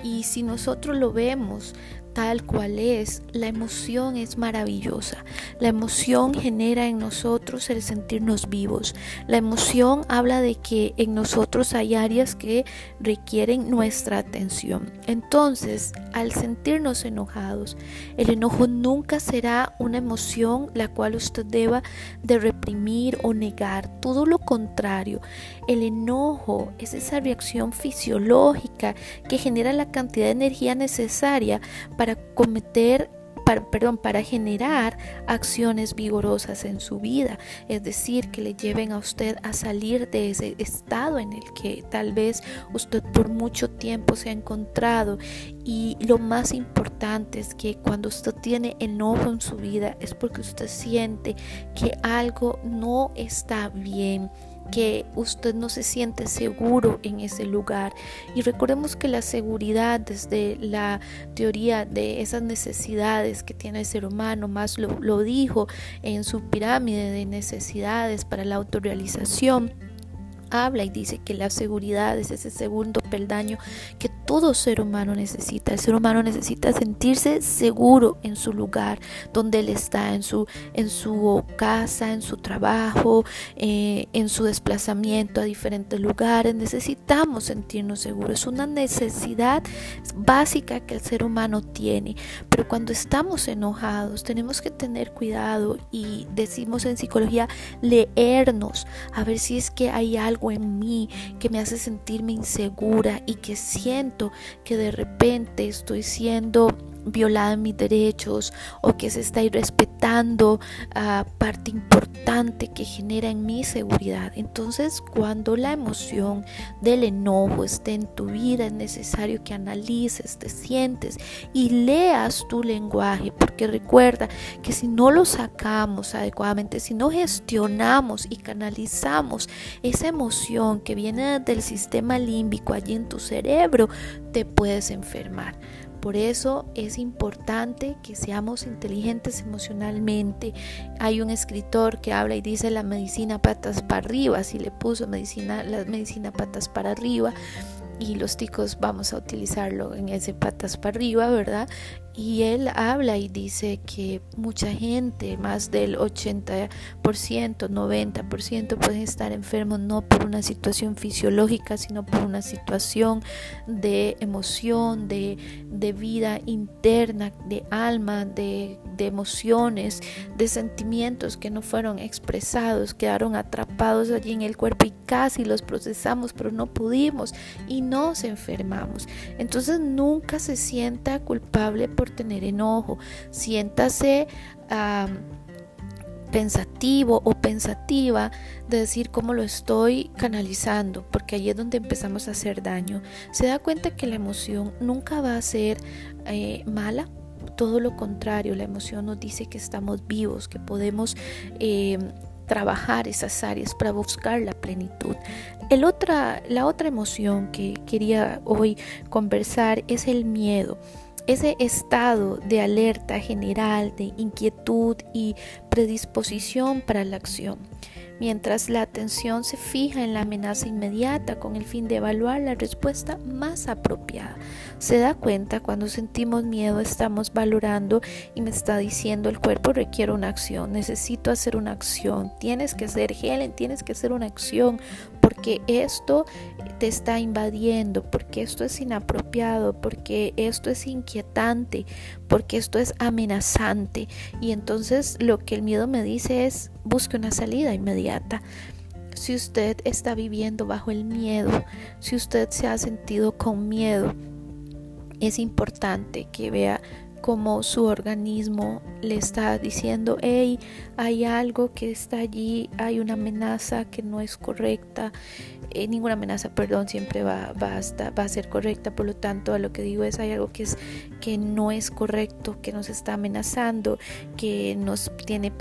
y 0.04 0.24
si 0.24 0.44
nosotros 0.44 0.98
lo 0.98 1.14
vemos 1.14 1.74
tal 2.14 2.46
cual 2.46 2.80
es, 2.80 3.22
la 3.32 3.48
emoción 3.48 4.18
es 4.18 4.38
maravillosa. 4.38 5.24
La 5.60 5.70
emoción 5.70 6.34
genera 6.34 6.88
en 6.88 6.98
nosotros 6.98 7.70
el 7.70 7.82
sentirnos 7.82 8.50
vivos. 8.50 8.96
La 9.28 9.38
emoción 9.38 10.02
habla 10.10 10.42
de 10.42 10.56
que 10.56 10.94
en 10.98 11.14
nosotros 11.14 11.74
hay 11.74 11.96
áreas 11.96 12.36
que 12.36 12.66
requieren 13.00 13.70
nuestra 13.70 14.18
atención. 14.18 14.92
Entonces, 15.08 15.94
al 16.14 16.32
sentirnos 16.32 17.06
enojados, 17.06 17.78
el 18.18 18.30
enojo 18.30 18.68
nunca 18.68 19.20
será 19.20 19.76
una 19.80 19.98
emoción 19.98 20.72
la 20.74 20.88
cual 20.88 21.16
usted 21.16 21.46
deba 21.46 21.84
de 22.24 22.40
reprimir 22.40 23.18
o 23.24 23.34
negar. 23.34 24.02
Todo 24.02 24.26
lo 24.26 24.40
contrario, 24.40 25.22
el 25.68 25.84
enojo 25.84 26.72
es 26.78 26.94
esa 26.94 27.20
reacción 27.20 27.74
fisiológica 27.74 28.96
que 29.28 29.38
genera 29.38 29.74
la 29.74 29.92
cantidad 29.92 30.26
de 30.26 30.32
energía 30.32 30.76
necesaria 30.76 31.62
para 31.98 32.16
cometer 32.34 33.10
para, 33.46 33.70
perdón, 33.70 33.98
para 33.98 34.22
generar 34.24 34.98
acciones 35.28 35.96
vigorosas 35.96 36.64
en 36.66 36.80
su 36.80 37.00
vida, 37.00 37.40
es 37.68 37.84
decir, 37.84 38.30
que 38.30 38.42
le 38.42 38.54
lleven 38.54 38.92
a 38.92 38.98
usted 38.98 39.38
a 39.44 39.54
salir 39.54 40.10
de 40.10 40.30
ese 40.30 40.56
estado 40.58 41.20
en 41.20 41.34
el 41.34 41.44
que 41.54 41.84
tal 41.90 42.14
vez 42.14 42.44
usted 42.74 43.04
por 43.14 43.30
mucho 43.30 43.70
tiempo 43.70 44.16
se 44.16 44.30
ha 44.30 44.34
encontrado. 44.34 45.18
Y 45.64 45.98
lo 46.00 46.18
más 46.18 46.54
importante 46.54 47.40
es 47.40 47.56
que 47.56 47.76
cuando 47.76 48.10
usted 48.10 48.34
tiene 48.36 48.76
enojo 48.80 49.30
en 49.30 49.42
su 49.42 49.56
vida 49.56 49.98
es 50.00 50.14
porque 50.14 50.42
usted 50.42 50.68
siente 50.68 51.36
que 51.76 51.98
algo 52.04 52.60
no 52.64 53.12
está 53.16 53.70
bien 53.70 54.30
que 54.72 55.06
usted 55.16 55.54
no 55.56 55.70
se 55.70 55.84
siente 55.84 56.28
seguro 56.28 57.00
en 57.04 57.20
ese 57.20 57.46
lugar. 57.46 57.94
Y 58.36 58.42
recordemos 58.42 58.96
que 58.96 59.08
la 59.08 59.22
seguridad 59.22 60.00
desde 60.00 60.58
la 60.62 61.00
teoría 61.34 61.86
de 61.86 62.22
esas 62.22 62.42
necesidades 62.42 63.44
que 63.44 63.54
tiene 63.54 63.80
el 63.80 63.86
ser 63.86 64.06
humano, 64.06 64.48
más 64.48 64.78
lo, 64.78 65.00
lo 65.00 65.20
dijo 65.20 65.68
en 66.04 66.24
su 66.24 66.42
pirámide 66.42 67.12
de 67.12 67.26
necesidades 67.26 68.26
para 68.26 68.46
la 68.46 68.56
autorrealización 68.56 69.91
habla 70.52 70.84
y 70.84 70.90
dice 70.90 71.20
que 71.20 71.34
la 71.34 71.50
seguridad 71.50 72.18
es 72.18 72.32
ese 72.32 72.50
segundo 72.50 73.02
peldaño 73.10 73.58
que 74.00 74.10
todo 74.10 74.54
ser 74.54 74.82
humano 74.82 75.16
necesita. 75.16 75.74
El 75.74 75.80
ser 75.80 75.96
humano 75.96 76.24
necesita 76.24 76.72
sentirse 76.74 77.42
seguro 77.42 78.18
en 78.24 78.36
su 78.36 78.54
lugar, 78.54 79.00
donde 79.34 79.60
él 79.60 79.70
está, 79.70 80.14
en 80.14 80.24
su, 80.24 80.48
en 80.74 80.90
su 80.90 81.44
casa, 81.58 82.14
en 82.14 82.22
su 82.22 82.38
trabajo, 82.38 83.26
eh, 83.56 84.08
en 84.14 84.30
su 84.30 84.44
desplazamiento 84.44 85.42
a 85.42 85.46
diferentes 85.46 86.00
lugares. 86.00 86.56
Necesitamos 86.56 87.46
sentirnos 87.46 88.00
seguros. 88.00 88.32
Es 88.32 88.48
una 88.48 88.68
necesidad 88.68 89.64
básica 90.16 90.80
que 90.80 90.96
el 90.96 91.02
ser 91.02 91.24
humano 91.24 91.62
tiene. 91.62 92.16
Pero 92.50 92.68
cuando 92.68 92.92
estamos 92.92 93.48
enojados, 93.48 94.24
tenemos 94.24 94.62
que 94.62 94.72
tener 94.72 95.12
cuidado 95.12 95.78
y 95.92 96.28
decimos 96.34 96.86
en 96.86 96.98
psicología, 96.98 97.48
leernos, 97.82 98.88
a 99.14 99.24
ver 99.24 99.40
si 99.40 99.58
es 99.58 99.72
que 99.72 99.90
hay 99.90 100.18
algo 100.18 100.41
en 100.50 100.80
mí 100.80 101.10
que 101.40 101.50
me 101.50 101.60
hace 101.60 101.78
sentirme 101.78 102.32
insegura 102.32 103.22
y 103.28 103.36
que 103.36 103.56
siento 103.56 104.32
que 104.64 104.78
de 104.78 104.92
repente 104.92 105.68
estoy 105.68 106.02
siendo 106.02 106.70
violada 107.06 107.56
mis 107.58 107.78
derechos 107.78 108.54
o 108.82 108.98
que 108.98 109.10
se 109.10 109.22
está 109.22 109.44
irrespetando 109.44 110.60
a 110.94 111.26
parte 111.38 111.72
importante 111.72 112.70
que 112.70 112.86
genera 112.86 113.30
en 113.30 113.46
mi 113.46 113.64
seguridad. 113.64 114.32
Entonces, 114.36 115.02
cuando 115.02 115.56
la 115.56 115.74
emoción 115.74 116.46
del 116.82 117.04
enojo 117.04 117.64
esté 117.64 117.94
en 117.94 118.08
tu 118.08 118.26
vida, 118.26 118.66
es 118.66 118.74
necesario 118.74 119.44
que 119.44 119.54
analices, 119.54 120.38
te 120.38 120.50
sientes 120.50 121.18
y 121.54 121.70
leas 121.70 122.46
tu 122.50 122.64
lenguaje, 122.64 123.32
porque 123.32 123.68
recuerda 123.68 124.30
que 124.62 124.72
si 124.72 124.88
no 124.88 125.12
lo 125.12 125.26
sacamos 125.26 126.16
adecuadamente, 126.16 126.80
si 126.80 126.94
no 126.94 127.10
gestionamos 127.10 128.28
y 128.30 128.38
canalizamos 128.38 129.50
esa 129.84 130.08
emoción 130.08 130.80
que 130.82 130.96
viene 130.96 131.40
del 131.40 131.62
sistema 131.62 132.20
límbico 132.20 132.74
allí 132.74 132.94
en 132.94 133.08
tu 133.08 133.20
cerebro, 133.20 133.90
te 134.32 134.46
puedes 134.46 134.92
enfermar. 134.92 135.60
Por 136.02 136.16
eso 136.16 136.66
es 136.74 136.98
importante 136.98 137.96
que 138.02 138.16
seamos 138.16 138.64
inteligentes 138.64 139.42
emocionalmente. 139.42 140.54
Hay 141.00 141.22
un 141.22 141.30
escritor 141.30 142.02
que 142.02 142.12
habla 142.12 142.36
y 142.36 142.42
dice 142.42 142.72
la 142.72 142.84
medicina 142.84 143.42
patas 143.42 143.84
para 143.84 144.06
arriba, 144.06 144.44
si 144.44 144.58
le 144.58 144.72
puso 144.72 145.08
medicina, 145.08 145.64
la 145.64 145.86
medicina 145.86 146.32
patas 146.32 146.68
para 146.68 146.92
arriba 146.92 147.34
y 148.02 148.16
los 148.16 148.36
ticos 148.36 148.80
vamos 148.80 149.14
a 149.14 149.18
utilizarlo 149.18 149.94
en 149.94 150.10
ese 150.10 150.34
patas 150.34 150.76
para 150.76 150.98
arriba, 150.98 151.30
¿verdad? 151.30 151.70
Y 152.14 152.44
él 152.44 152.70
habla 152.76 153.18
y 153.18 153.30
dice 153.30 153.80
que 153.86 154.22
mucha 154.36 154.72
gente, 154.72 155.38
más 155.38 155.72
del 155.72 155.98
80%, 155.98 156.70
90% 157.02 158.78
pueden 158.78 159.02
estar 159.02 159.32
enfermos 159.32 159.80
no 159.80 160.02
por 160.02 160.26
una 160.26 160.42
situación 160.42 160.96
fisiológica, 160.96 161.78
sino 161.78 162.06
por 162.06 162.22
una 162.22 162.42
situación 162.42 163.24
de 163.68 164.18
emoción, 164.20 165.08
de, 165.08 165.38
de 165.70 165.94
vida 165.94 166.42
interna, 166.46 167.32
de 167.48 167.64
alma, 167.72 168.26
de, 168.26 168.78
de 168.98 169.08
emociones, 169.08 170.02
de 170.38 170.48
sentimientos 170.48 171.38
que 171.38 171.50
no 171.50 171.62
fueron 171.62 171.98
expresados, 172.00 172.94
quedaron 172.94 173.36
atrapados 173.36 174.12
allí 174.12 174.34
en 174.34 174.42
el 174.42 174.58
cuerpo 174.58 174.86
y 174.86 174.94
casi 175.06 175.46
los 175.46 175.62
procesamos, 175.62 176.34
pero 176.34 176.52
no 176.52 176.68
pudimos 176.68 177.34
y 177.68 177.82
nos 177.82 178.24
enfermamos. 178.24 179.08
Entonces 179.38 179.80
nunca 179.80 180.40
se 180.40 180.56
sienta 180.56 181.20
culpable 181.20 181.88
por 182.02 182.10
tener 182.10 182.44
enojo, 182.44 182.98
siéntase 183.30 184.28
pensativo 186.32 187.22
o 187.24 187.36
pensativa 187.36 188.32
de 188.68 188.78
decir 188.80 189.12
cómo 189.12 189.36
lo 189.36 189.44
estoy 189.44 190.10
canalizando, 190.18 191.06
porque 191.12 191.36
ahí 191.36 191.52
es 191.52 191.56
donde 191.56 191.78
empezamos 191.78 192.28
a 192.28 192.32
hacer 192.32 192.64
daño. 192.64 193.04
Se 193.32 193.46
da 193.46 193.60
cuenta 193.60 193.96
que 193.96 194.08
la 194.08 194.16
emoción 194.16 194.74
nunca 194.80 195.22
va 195.22 195.38
a 195.38 195.42
ser 195.44 195.78
eh, 196.26 196.64
mala, 196.66 197.08
todo 197.56 197.80
lo 197.80 197.96
contrario, 197.96 198.56
la 198.56 198.64
emoción 198.64 199.06
nos 199.06 199.20
dice 199.20 199.46
que 199.46 199.60
estamos 199.60 200.08
vivos, 200.08 200.48
que 200.48 200.58
podemos 200.58 201.16
eh, 201.60 202.00
trabajar 202.48 203.08
esas 203.08 203.44
áreas 203.44 203.76
para 203.76 203.92
buscar 203.92 204.42
la 204.42 204.54
plenitud. 204.54 205.16
El 205.70 205.84
otra, 205.84 206.42
la 206.50 206.66
otra 206.66 206.88
emoción 206.88 207.52
que 207.52 207.76
quería 207.86 208.42
hoy 208.44 208.76
conversar 209.10 209.84
es 209.88 210.08
el 210.08 210.26
miedo 210.26 210.80
ese 211.28 211.56
estado 211.60 212.38
de 212.38 212.62
alerta 212.62 213.20
general, 213.20 213.94
de 213.96 214.14
inquietud 214.18 214.98
y 215.14 215.36
predisposición 215.70 216.82
para 216.82 217.04
la 217.04 217.18
acción 217.18 217.60
mientras 218.22 218.70
la 218.70 218.84
atención 218.84 219.44
se 219.44 219.58
fija 219.58 220.04
en 220.04 220.14
la 220.14 220.22
amenaza 220.22 220.68
inmediata 220.68 221.40
con 221.40 221.56
el 221.56 221.66
fin 221.66 221.88
de 221.88 221.96
evaluar 221.96 222.40
la 222.40 222.54
respuesta 222.54 223.18
más 223.18 223.68
apropiada. 223.68 224.38
Se 224.78 225.00
da 225.00 225.16
cuenta 225.16 225.60
cuando 225.60 225.88
sentimos 225.88 226.44
miedo 226.44 226.80
estamos 226.82 227.34
valorando 227.34 228.02
y 228.36 228.42
me 228.42 228.52
está 228.52 228.78
diciendo 228.78 229.28
el 229.28 229.40
cuerpo 229.40 229.74
requiere 229.74 230.12
una 230.12 230.28
acción, 230.28 230.72
necesito 230.72 231.32
hacer 231.32 231.58
una 231.58 231.72
acción, 231.72 232.32
tienes 232.40 232.76
que 232.76 232.86
hacer 232.86 233.12
Helen, 233.12 233.54
tienes 233.54 233.82
que 233.82 233.94
hacer 233.94 234.14
una 234.14 234.28
acción 234.28 234.80
porque 235.22 235.62
esto 235.68 236.26
te 236.80 236.88
está 236.88 237.20
invadiendo, 237.20 238.04
porque 238.10 238.42
esto 238.42 238.64
es 238.64 238.82
inapropiado, 238.82 239.80
porque 239.80 240.34
esto 240.36 240.70
es 240.70 240.88
inquietante, 240.88 241.86
porque 242.28 242.58
esto 242.58 242.80
es 242.80 242.94
amenazante. 243.00 244.08
Y 244.42 244.52
entonces 244.52 245.18
lo 245.20 245.38
que 245.38 245.56
el 245.56 245.62
miedo 245.62 245.88
me 245.88 246.04
dice 246.04 246.46
es 246.46 246.72
busque 246.84 247.18
una 247.18 247.32
salida 247.32 247.74
inmediata. 247.74 248.42
Si 249.16 249.36
usted 249.36 249.78
está 249.84 250.16
viviendo 250.16 250.66
bajo 250.66 250.90
el 250.90 251.06
miedo, 251.06 251.64
si 252.00 252.16
usted 252.16 252.50
se 252.50 252.68
ha 252.68 252.78
sentido 252.78 253.38
con 253.38 253.70
miedo, 253.70 254.14
es 255.20 255.38
importante 255.38 256.28
que 256.32 256.50
vea 256.50 256.82
como 257.22 257.64
su 257.64 257.86
organismo 257.86 258.82
le 259.02 259.16
está 259.16 259.58
diciendo, 259.58 260.18
hey, 260.22 260.60
hay 260.98 261.26
algo 261.26 261.74
que 261.74 261.92
está 261.92 262.18
allí, 262.18 262.70
hay 262.78 263.00
una 263.00 263.14
amenaza 263.14 263.86
que 263.86 264.02
no 264.02 264.22
es 264.22 264.38
correcta, 264.38 265.12
eh, 265.70 265.88
ninguna 265.88 266.14
amenaza, 266.14 266.54
perdón, 266.54 266.88
siempre 266.88 267.24
va, 267.24 267.54
va, 267.54 267.78
a 267.78 268.10
va 268.10 268.24
a 268.24 268.28
ser 268.28 268.50
correcta, 268.50 268.96
por 268.96 269.06
lo 269.06 269.16
tanto, 269.16 269.54
a 269.54 269.60
lo 269.60 269.72
que 269.72 269.82
digo 269.82 270.04
es, 270.04 270.20
hay 270.20 270.32
algo 270.32 270.52
que, 270.52 270.64
es, 270.64 270.78
que 271.22 271.38
no 271.38 271.72
es 271.72 271.92
correcto, 271.92 272.62
que 272.62 272.72
nos 272.72 272.90
está 272.90 273.14
amenazando, 273.14 273.98
que 274.36 274.76
nos 274.76 275.12
tiene 275.26 275.52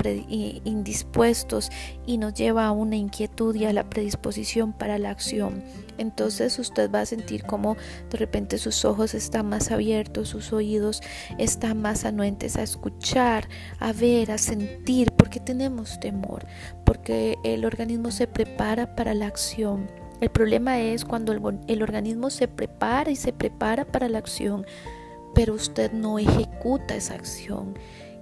indispuestos 0.65 1.71
y 2.07 2.19
nos 2.19 2.35
lleva 2.35 2.67
a 2.67 2.73
una 2.73 2.97
inquietud 2.97 3.55
y 3.55 3.67
a 3.67 3.73
la 3.73 3.89
predisposición 3.89 4.73
para 4.73 4.99
la 4.99 5.11
acción. 5.11 5.63
Entonces 6.01 6.59
usted 6.59 6.91
va 6.91 7.03
a 7.03 7.07
sentir 7.07 7.45
como 7.45 7.77
de 8.11 8.17
repente 8.17 8.57
sus 8.57 8.87
ojos 8.87 9.13
están 9.13 9.51
más 9.51 9.71
abiertos, 9.71 10.31
sus 10.31 10.51
oídos 10.53 11.03
están 11.37 11.83
más 11.83 12.07
anuentes 12.07 12.57
a 12.57 12.63
escuchar, 12.63 13.49
a 13.79 13.93
ver, 13.93 14.31
a 14.31 14.39
sentir, 14.39 15.13
porque 15.13 15.41
tenemos 15.41 16.01
temor, 16.01 16.47
porque 16.87 17.39
el 17.45 17.67
organismo 17.67 18.11
se 18.11 18.27
prepara 18.27 18.97
para 18.97 19.13
la 19.13 19.27
acción. 19.27 19.91
El 20.23 20.31
problema 20.31 20.81
es 20.81 21.05
cuando 21.05 21.33
el, 21.33 21.59
el 21.69 21.83
organismo 21.83 22.31
se 22.31 22.49
prepara 22.49 23.11
y 23.11 23.17
se 23.17 23.35
prepara 23.35 23.85
para 23.85 24.09
la 24.09 24.19
acción, 24.19 24.65
pero 25.35 25.53
usted 25.53 25.93
no 25.93 26.19
ejecuta 26.19 26.97
esa 26.97 27.15
acción 27.15 27.75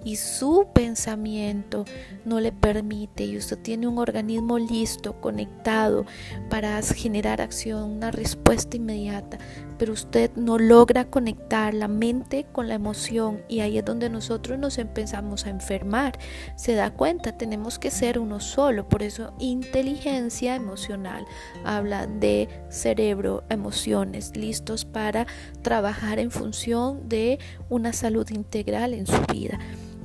y 0.09 0.17
su 0.17 0.69
pensamiento 0.73 1.85
no 2.25 2.41
le 2.41 2.51
permite 2.51 3.27
y 3.27 3.37
usted 3.37 3.59
tiene 3.59 3.87
un 3.87 3.99
organismo 3.99 4.59
listo, 4.59 5.21
conectado 5.21 6.07
para 6.49 6.81
generar 6.81 7.43
acción, 7.43 7.91
una 7.91 8.11
respuesta 8.11 8.79
inmediata, 8.79 9.37
pero 9.77 9.93
usted 9.93 10.31
no 10.35 10.59
logra 10.59 11.11
conectar 11.11 11.75
la 11.75 11.89
mente 11.89 12.47
con 12.53 12.69
la 12.69 12.75
emoción 12.75 13.43
y 13.51 13.61
ahí 13.61 13.77
es 13.77 13.85
donde 13.85 14.09
nosotros 14.09 14.59
nos 14.59 14.79
empezamos 14.79 15.45
a 15.45 15.51
enfermar. 15.51 16.19
Se 16.57 16.75
da 16.75 16.91
cuenta, 16.91 17.37
tenemos 17.37 17.79
que 17.79 17.91
ser 17.91 18.19
uno 18.19 18.41
solo, 18.41 18.89
por 18.89 19.03
eso 19.03 19.35
inteligencia 19.39 20.55
emocional 20.55 21.27
habla 21.67 22.07
de 22.07 22.49
cerebro, 22.71 23.45
emociones, 23.51 24.35
listos 24.35 24.87
para 24.87 25.27
trabajar 25.61 26.19
en 26.19 26.31
función 26.31 27.11
de 27.11 27.39
una 27.69 27.93
salud 27.93 28.27
integral 28.31 28.95
en 28.95 29.07
su 29.07 29.21
vida. 29.31 29.59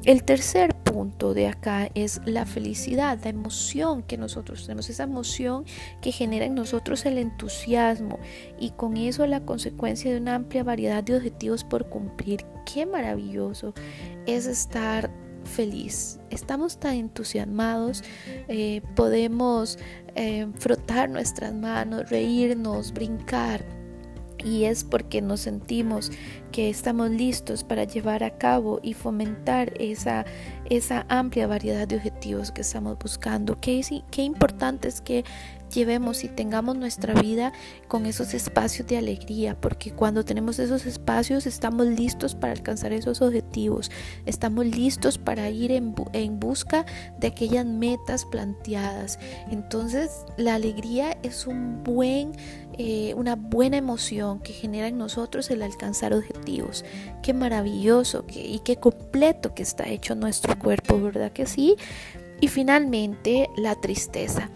El 0.05 0.25
tercer 0.25 0.75
punto 0.75 1.33
de 1.33 1.48
acá 1.48 1.89
es 1.93 2.19
la 2.25 2.45
felicidad, 2.45 3.17
la 3.24 3.29
emoción 3.29 4.03
que 4.03 4.17
nosotros 4.17 4.63
tenemos, 4.63 4.89
esa 4.89 5.03
emoción 5.03 5.63
que 6.01 6.12
genera 6.12 6.43
en 6.45 6.55
nosotros 6.55 7.05
el 7.05 7.17
entusiasmo 7.17 8.19
y 8.60 8.72
con 8.72 8.98
eso 8.98 9.25
la 9.27 9.45
consecuencia 9.45 10.12
de 10.12 10.17
una 10.17 10.36
amplia 10.36 10.65
variedad 10.65 11.05
de 11.05 11.15
objetivos 11.15 11.63
por 11.63 11.88
cumplir. 11.88 12.45
Qué 12.65 12.86
maravilloso 12.86 13.74
es 14.25 14.45
estar 14.45 15.10
feliz. 15.45 16.19
Estamos 16.31 16.81
tan 16.81 16.95
entusiasmados, 16.95 18.03
eh, 18.50 18.81
podemos 18.95 19.79
eh, 20.15 20.48
frotar 20.57 21.10
nuestras 21.10 21.53
manos, 21.53 22.10
reírnos, 22.10 22.91
brincar 22.91 23.65
y 24.43 24.65
es 24.65 24.83
porque 24.83 25.21
nos 25.21 25.41
sentimos 25.41 26.12
que 26.51 26.69
estamos 26.69 27.09
listos 27.09 27.63
para 27.63 27.83
llevar 27.83 28.23
a 28.23 28.38
cabo 28.38 28.79
y 28.83 28.93
fomentar 28.93 29.73
esa, 29.79 30.25
esa 30.69 31.05
amplia 31.09 31.47
variedad 31.47 31.88
de 31.88 31.95
objetivos 31.95 32.51
que 32.51 32.62
estamos 32.62 32.97
buscando. 33.00 33.59
Qué, 33.59 33.81
qué 34.12 34.21
importante 34.21 34.88
es 34.88 35.01
que 35.01 35.23
llevemos 35.73 36.23
y 36.23 36.27
tengamos 36.27 36.77
nuestra 36.77 37.13
vida 37.19 37.51
con 37.88 38.05
esos 38.05 38.33
espacios 38.33 38.88
de 38.88 38.97
alegría, 38.97 39.59
porque 39.59 39.91
cuando 39.91 40.23
tenemos 40.23 40.59
esos 40.59 40.85
espacios 40.85 41.45
estamos 41.45 41.88
listos 41.88 42.35
para 42.35 42.53
alcanzar 42.53 42.93
esos 42.93 43.21
objetivos, 43.21 43.91
estamos 44.25 44.65
listos 44.65 45.17
para 45.17 45.49
ir 45.49 45.71
en, 45.71 45.95
en 46.13 46.39
busca 46.39 46.86
de 47.19 47.27
aquellas 47.27 47.65
metas 47.65 48.25
planteadas. 48.25 49.19
Entonces 49.49 50.12
la 50.38 50.56
alegría 50.56 51.17
es 51.23 51.47
un 51.47 51.84
buen, 51.84 52.34
eh, 52.77 53.13
una 53.15 53.36
buena 53.36 53.77
emoción 53.77 54.39
que 54.39 54.53
genera 54.53 54.88
en 54.88 54.97
nosotros 54.97 55.49
el 55.51 55.62
alcanzar 55.62 56.13
objetivos. 56.13 56.83
Qué 57.21 57.33
maravilloso 57.33 58.25
y 58.29 58.59
qué 58.59 58.77
completo 58.77 59.53
que 59.53 59.63
está 59.63 59.88
hecho 59.88 60.15
nuestro 60.15 60.57
cuerpo, 60.57 60.99
¿verdad 60.99 61.31
que 61.31 61.45
sí? 61.45 61.75
Y 62.41 62.47
finalmente 62.47 63.49
la 63.55 63.75
tristeza. 63.75 64.49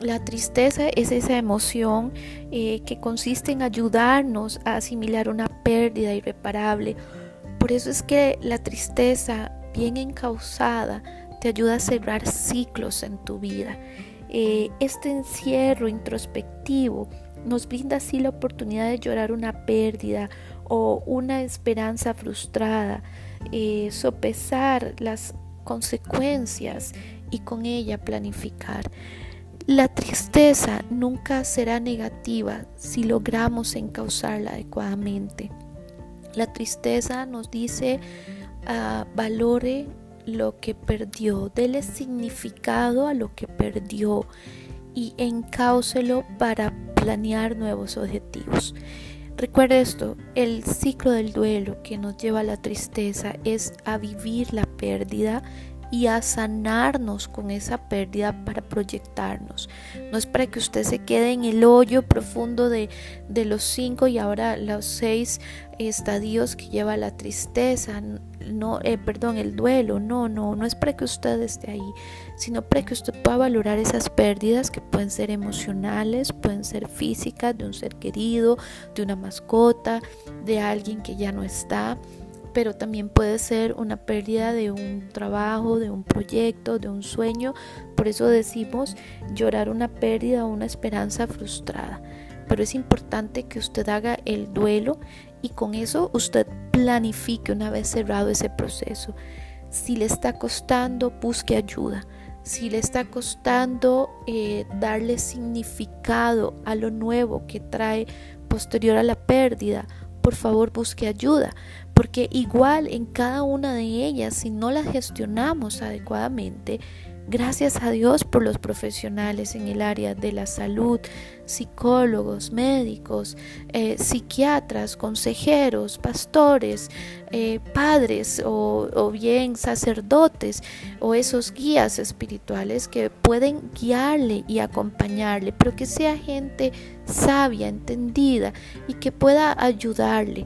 La 0.00 0.24
tristeza 0.24 0.88
es 0.88 1.12
esa 1.12 1.36
emoción 1.36 2.12
eh, 2.50 2.80
que 2.84 2.98
consiste 2.98 3.52
en 3.52 3.62
ayudarnos 3.62 4.60
a 4.64 4.76
asimilar 4.76 5.28
una 5.28 5.46
pérdida 5.62 6.12
irreparable. 6.12 6.96
Por 7.58 7.70
eso 7.70 7.90
es 7.90 8.02
que 8.02 8.38
la 8.42 8.58
tristeza 8.58 9.52
bien 9.72 9.96
encausada 9.96 11.02
te 11.40 11.48
ayuda 11.48 11.76
a 11.76 11.80
cerrar 11.80 12.26
ciclos 12.26 13.02
en 13.04 13.18
tu 13.18 13.38
vida. 13.38 13.78
Eh, 14.28 14.70
este 14.80 15.10
encierro 15.10 15.88
introspectivo 15.88 17.08
nos 17.44 17.66
brinda 17.66 17.96
así 17.96 18.20
la 18.20 18.30
oportunidad 18.30 18.88
de 18.88 18.98
llorar 18.98 19.32
una 19.32 19.64
pérdida 19.66 20.30
o 20.64 21.02
una 21.06 21.42
esperanza 21.42 22.14
frustrada, 22.14 23.02
eh, 23.50 23.88
sopesar 23.90 24.94
las 24.98 25.34
consecuencias 25.64 26.92
y 27.30 27.40
con 27.40 27.66
ella 27.66 27.98
planificar. 27.98 28.90
La 29.66 29.88
tristeza 29.88 30.82
nunca 30.90 31.44
será 31.44 31.78
negativa 31.78 32.66
si 32.76 33.04
logramos 33.04 33.76
encauzarla 33.76 34.52
adecuadamente. 34.52 35.50
La 36.34 36.52
tristeza 36.52 37.26
nos 37.26 37.50
dice 37.50 38.00
uh, 38.66 39.04
valore 39.14 39.86
lo 40.26 40.58
que 40.58 40.74
perdió, 40.74 41.48
dele 41.54 41.82
significado 41.82 43.06
a 43.06 43.14
lo 43.14 43.34
que 43.34 43.46
perdió 43.46 44.26
y 44.94 45.14
encáuselo 45.16 46.24
para 46.38 46.72
planear 47.02 47.56
nuevos 47.56 47.96
objetivos. 47.96 48.74
Recuerde 49.36 49.80
esto, 49.80 50.16
el 50.34 50.62
ciclo 50.62 51.10
del 51.10 51.32
duelo 51.32 51.82
que 51.82 51.98
nos 51.98 52.16
lleva 52.16 52.40
a 52.40 52.44
la 52.44 52.56
tristeza 52.56 53.34
es 53.44 53.72
a 53.84 53.98
vivir 53.98 54.54
la 54.54 54.66
pérdida 54.66 55.42
y 55.90 56.06
a 56.06 56.22
sanarnos 56.22 57.28
con 57.28 57.50
esa 57.50 57.88
pérdida 57.88 58.44
para 58.44 58.62
proyectarnos. 58.62 59.68
No 60.10 60.16
es 60.16 60.26
para 60.26 60.46
que 60.46 60.58
usted 60.58 60.84
se 60.84 61.00
quede 61.00 61.32
en 61.32 61.44
el 61.44 61.64
hoyo 61.64 62.02
profundo 62.02 62.70
de, 62.70 62.88
de 63.28 63.44
los 63.44 63.62
cinco 63.62 64.06
y 64.06 64.18
ahora 64.18 64.56
los 64.56 64.86
seis 64.86 65.40
estadios 65.78 66.56
que 66.56 66.68
lleva 66.68 66.96
la 66.96 67.16
tristeza, 67.16 68.00
no, 68.46 68.80
eh, 68.82 68.96
perdón, 68.96 69.36
el 69.36 69.54
duelo, 69.56 70.00
no, 70.00 70.28
no, 70.28 70.56
no 70.56 70.64
es 70.64 70.74
para 70.74 70.96
que 70.96 71.04
usted 71.04 71.40
esté 71.42 71.72
ahí, 71.72 71.92
sino 72.36 72.62
para 72.62 72.84
que 72.84 72.94
usted 72.94 73.12
pueda 73.22 73.36
valorar 73.36 73.78
esas 73.78 74.08
pérdidas 74.08 74.70
que 74.70 74.80
pueden 74.80 75.10
ser 75.10 75.30
emocionales, 75.30 76.32
pueden 76.32 76.64
ser 76.64 76.88
físicas, 76.88 77.56
de 77.56 77.66
un 77.66 77.74
ser 77.74 77.96
querido, 77.96 78.58
de 78.94 79.02
una 79.02 79.16
mascota, 79.16 80.00
de 80.44 80.60
alguien 80.60 81.02
que 81.02 81.16
ya 81.16 81.32
no 81.32 81.42
está 81.42 81.98
pero 82.52 82.74
también 82.74 83.08
puede 83.08 83.38
ser 83.38 83.74
una 83.74 83.96
pérdida 83.96 84.52
de 84.52 84.70
un 84.70 85.08
trabajo, 85.12 85.78
de 85.78 85.90
un 85.90 86.04
proyecto, 86.04 86.78
de 86.78 86.88
un 86.88 87.02
sueño. 87.02 87.54
Por 87.96 88.08
eso 88.08 88.26
decimos 88.26 88.96
llorar 89.34 89.68
una 89.68 89.88
pérdida 89.88 90.44
o 90.44 90.48
una 90.48 90.66
esperanza 90.66 91.26
frustrada. 91.26 92.02
Pero 92.48 92.62
es 92.62 92.74
importante 92.74 93.44
que 93.44 93.58
usted 93.58 93.88
haga 93.88 94.18
el 94.24 94.52
duelo 94.52 94.98
y 95.40 95.50
con 95.50 95.74
eso 95.74 96.10
usted 96.12 96.46
planifique 96.72 97.52
una 97.52 97.70
vez 97.70 97.88
cerrado 97.88 98.28
ese 98.28 98.50
proceso. 98.50 99.14
Si 99.70 99.96
le 99.96 100.04
está 100.04 100.38
costando, 100.38 101.10
busque 101.10 101.56
ayuda. 101.56 102.06
Si 102.42 102.70
le 102.70 102.78
está 102.78 103.04
costando 103.04 104.10
eh, 104.26 104.66
darle 104.80 105.18
significado 105.18 106.54
a 106.64 106.74
lo 106.74 106.90
nuevo 106.90 107.46
que 107.46 107.60
trae 107.60 108.06
posterior 108.48 108.96
a 108.96 109.04
la 109.04 109.14
pérdida, 109.14 109.86
por 110.22 110.34
favor 110.34 110.72
busque 110.72 111.06
ayuda, 111.06 111.54
porque 111.94 112.28
igual 112.32 112.88
en 112.88 113.06
cada 113.06 113.42
una 113.42 113.74
de 113.74 113.82
ellas, 113.82 114.34
si 114.34 114.50
no 114.50 114.70
las 114.70 114.86
gestionamos 114.90 115.82
adecuadamente, 115.82 116.80
Gracias 117.28 117.80
a 117.80 117.90
Dios 117.90 118.24
por 118.24 118.42
los 118.42 118.58
profesionales 118.58 119.54
en 119.54 119.68
el 119.68 119.80
área 119.80 120.14
de 120.14 120.32
la 120.32 120.44
salud, 120.44 120.98
psicólogos, 121.44 122.50
médicos, 122.50 123.36
eh, 123.72 123.96
psiquiatras, 123.96 124.96
consejeros, 124.96 125.98
pastores, 125.98 126.90
eh, 127.30 127.60
padres 127.72 128.42
o, 128.44 129.10
bien 129.12 129.54
sacerdotes 129.54 130.62
o 130.98 131.14
esos 131.14 131.52
guías 131.52 132.00
espirituales 132.00 132.88
que 132.88 133.08
pueden 133.08 133.70
guiarle 133.72 134.44
y 134.48 134.58
acompañarle, 134.58 135.52
pero 135.52 135.76
que 135.76 135.86
sea 135.86 136.18
gente 136.18 136.72
sabia, 137.06 137.68
entendida 137.68 138.52
y 138.88 138.94
que 138.94 139.12
pueda 139.12 139.54
ayudarle, 139.62 140.44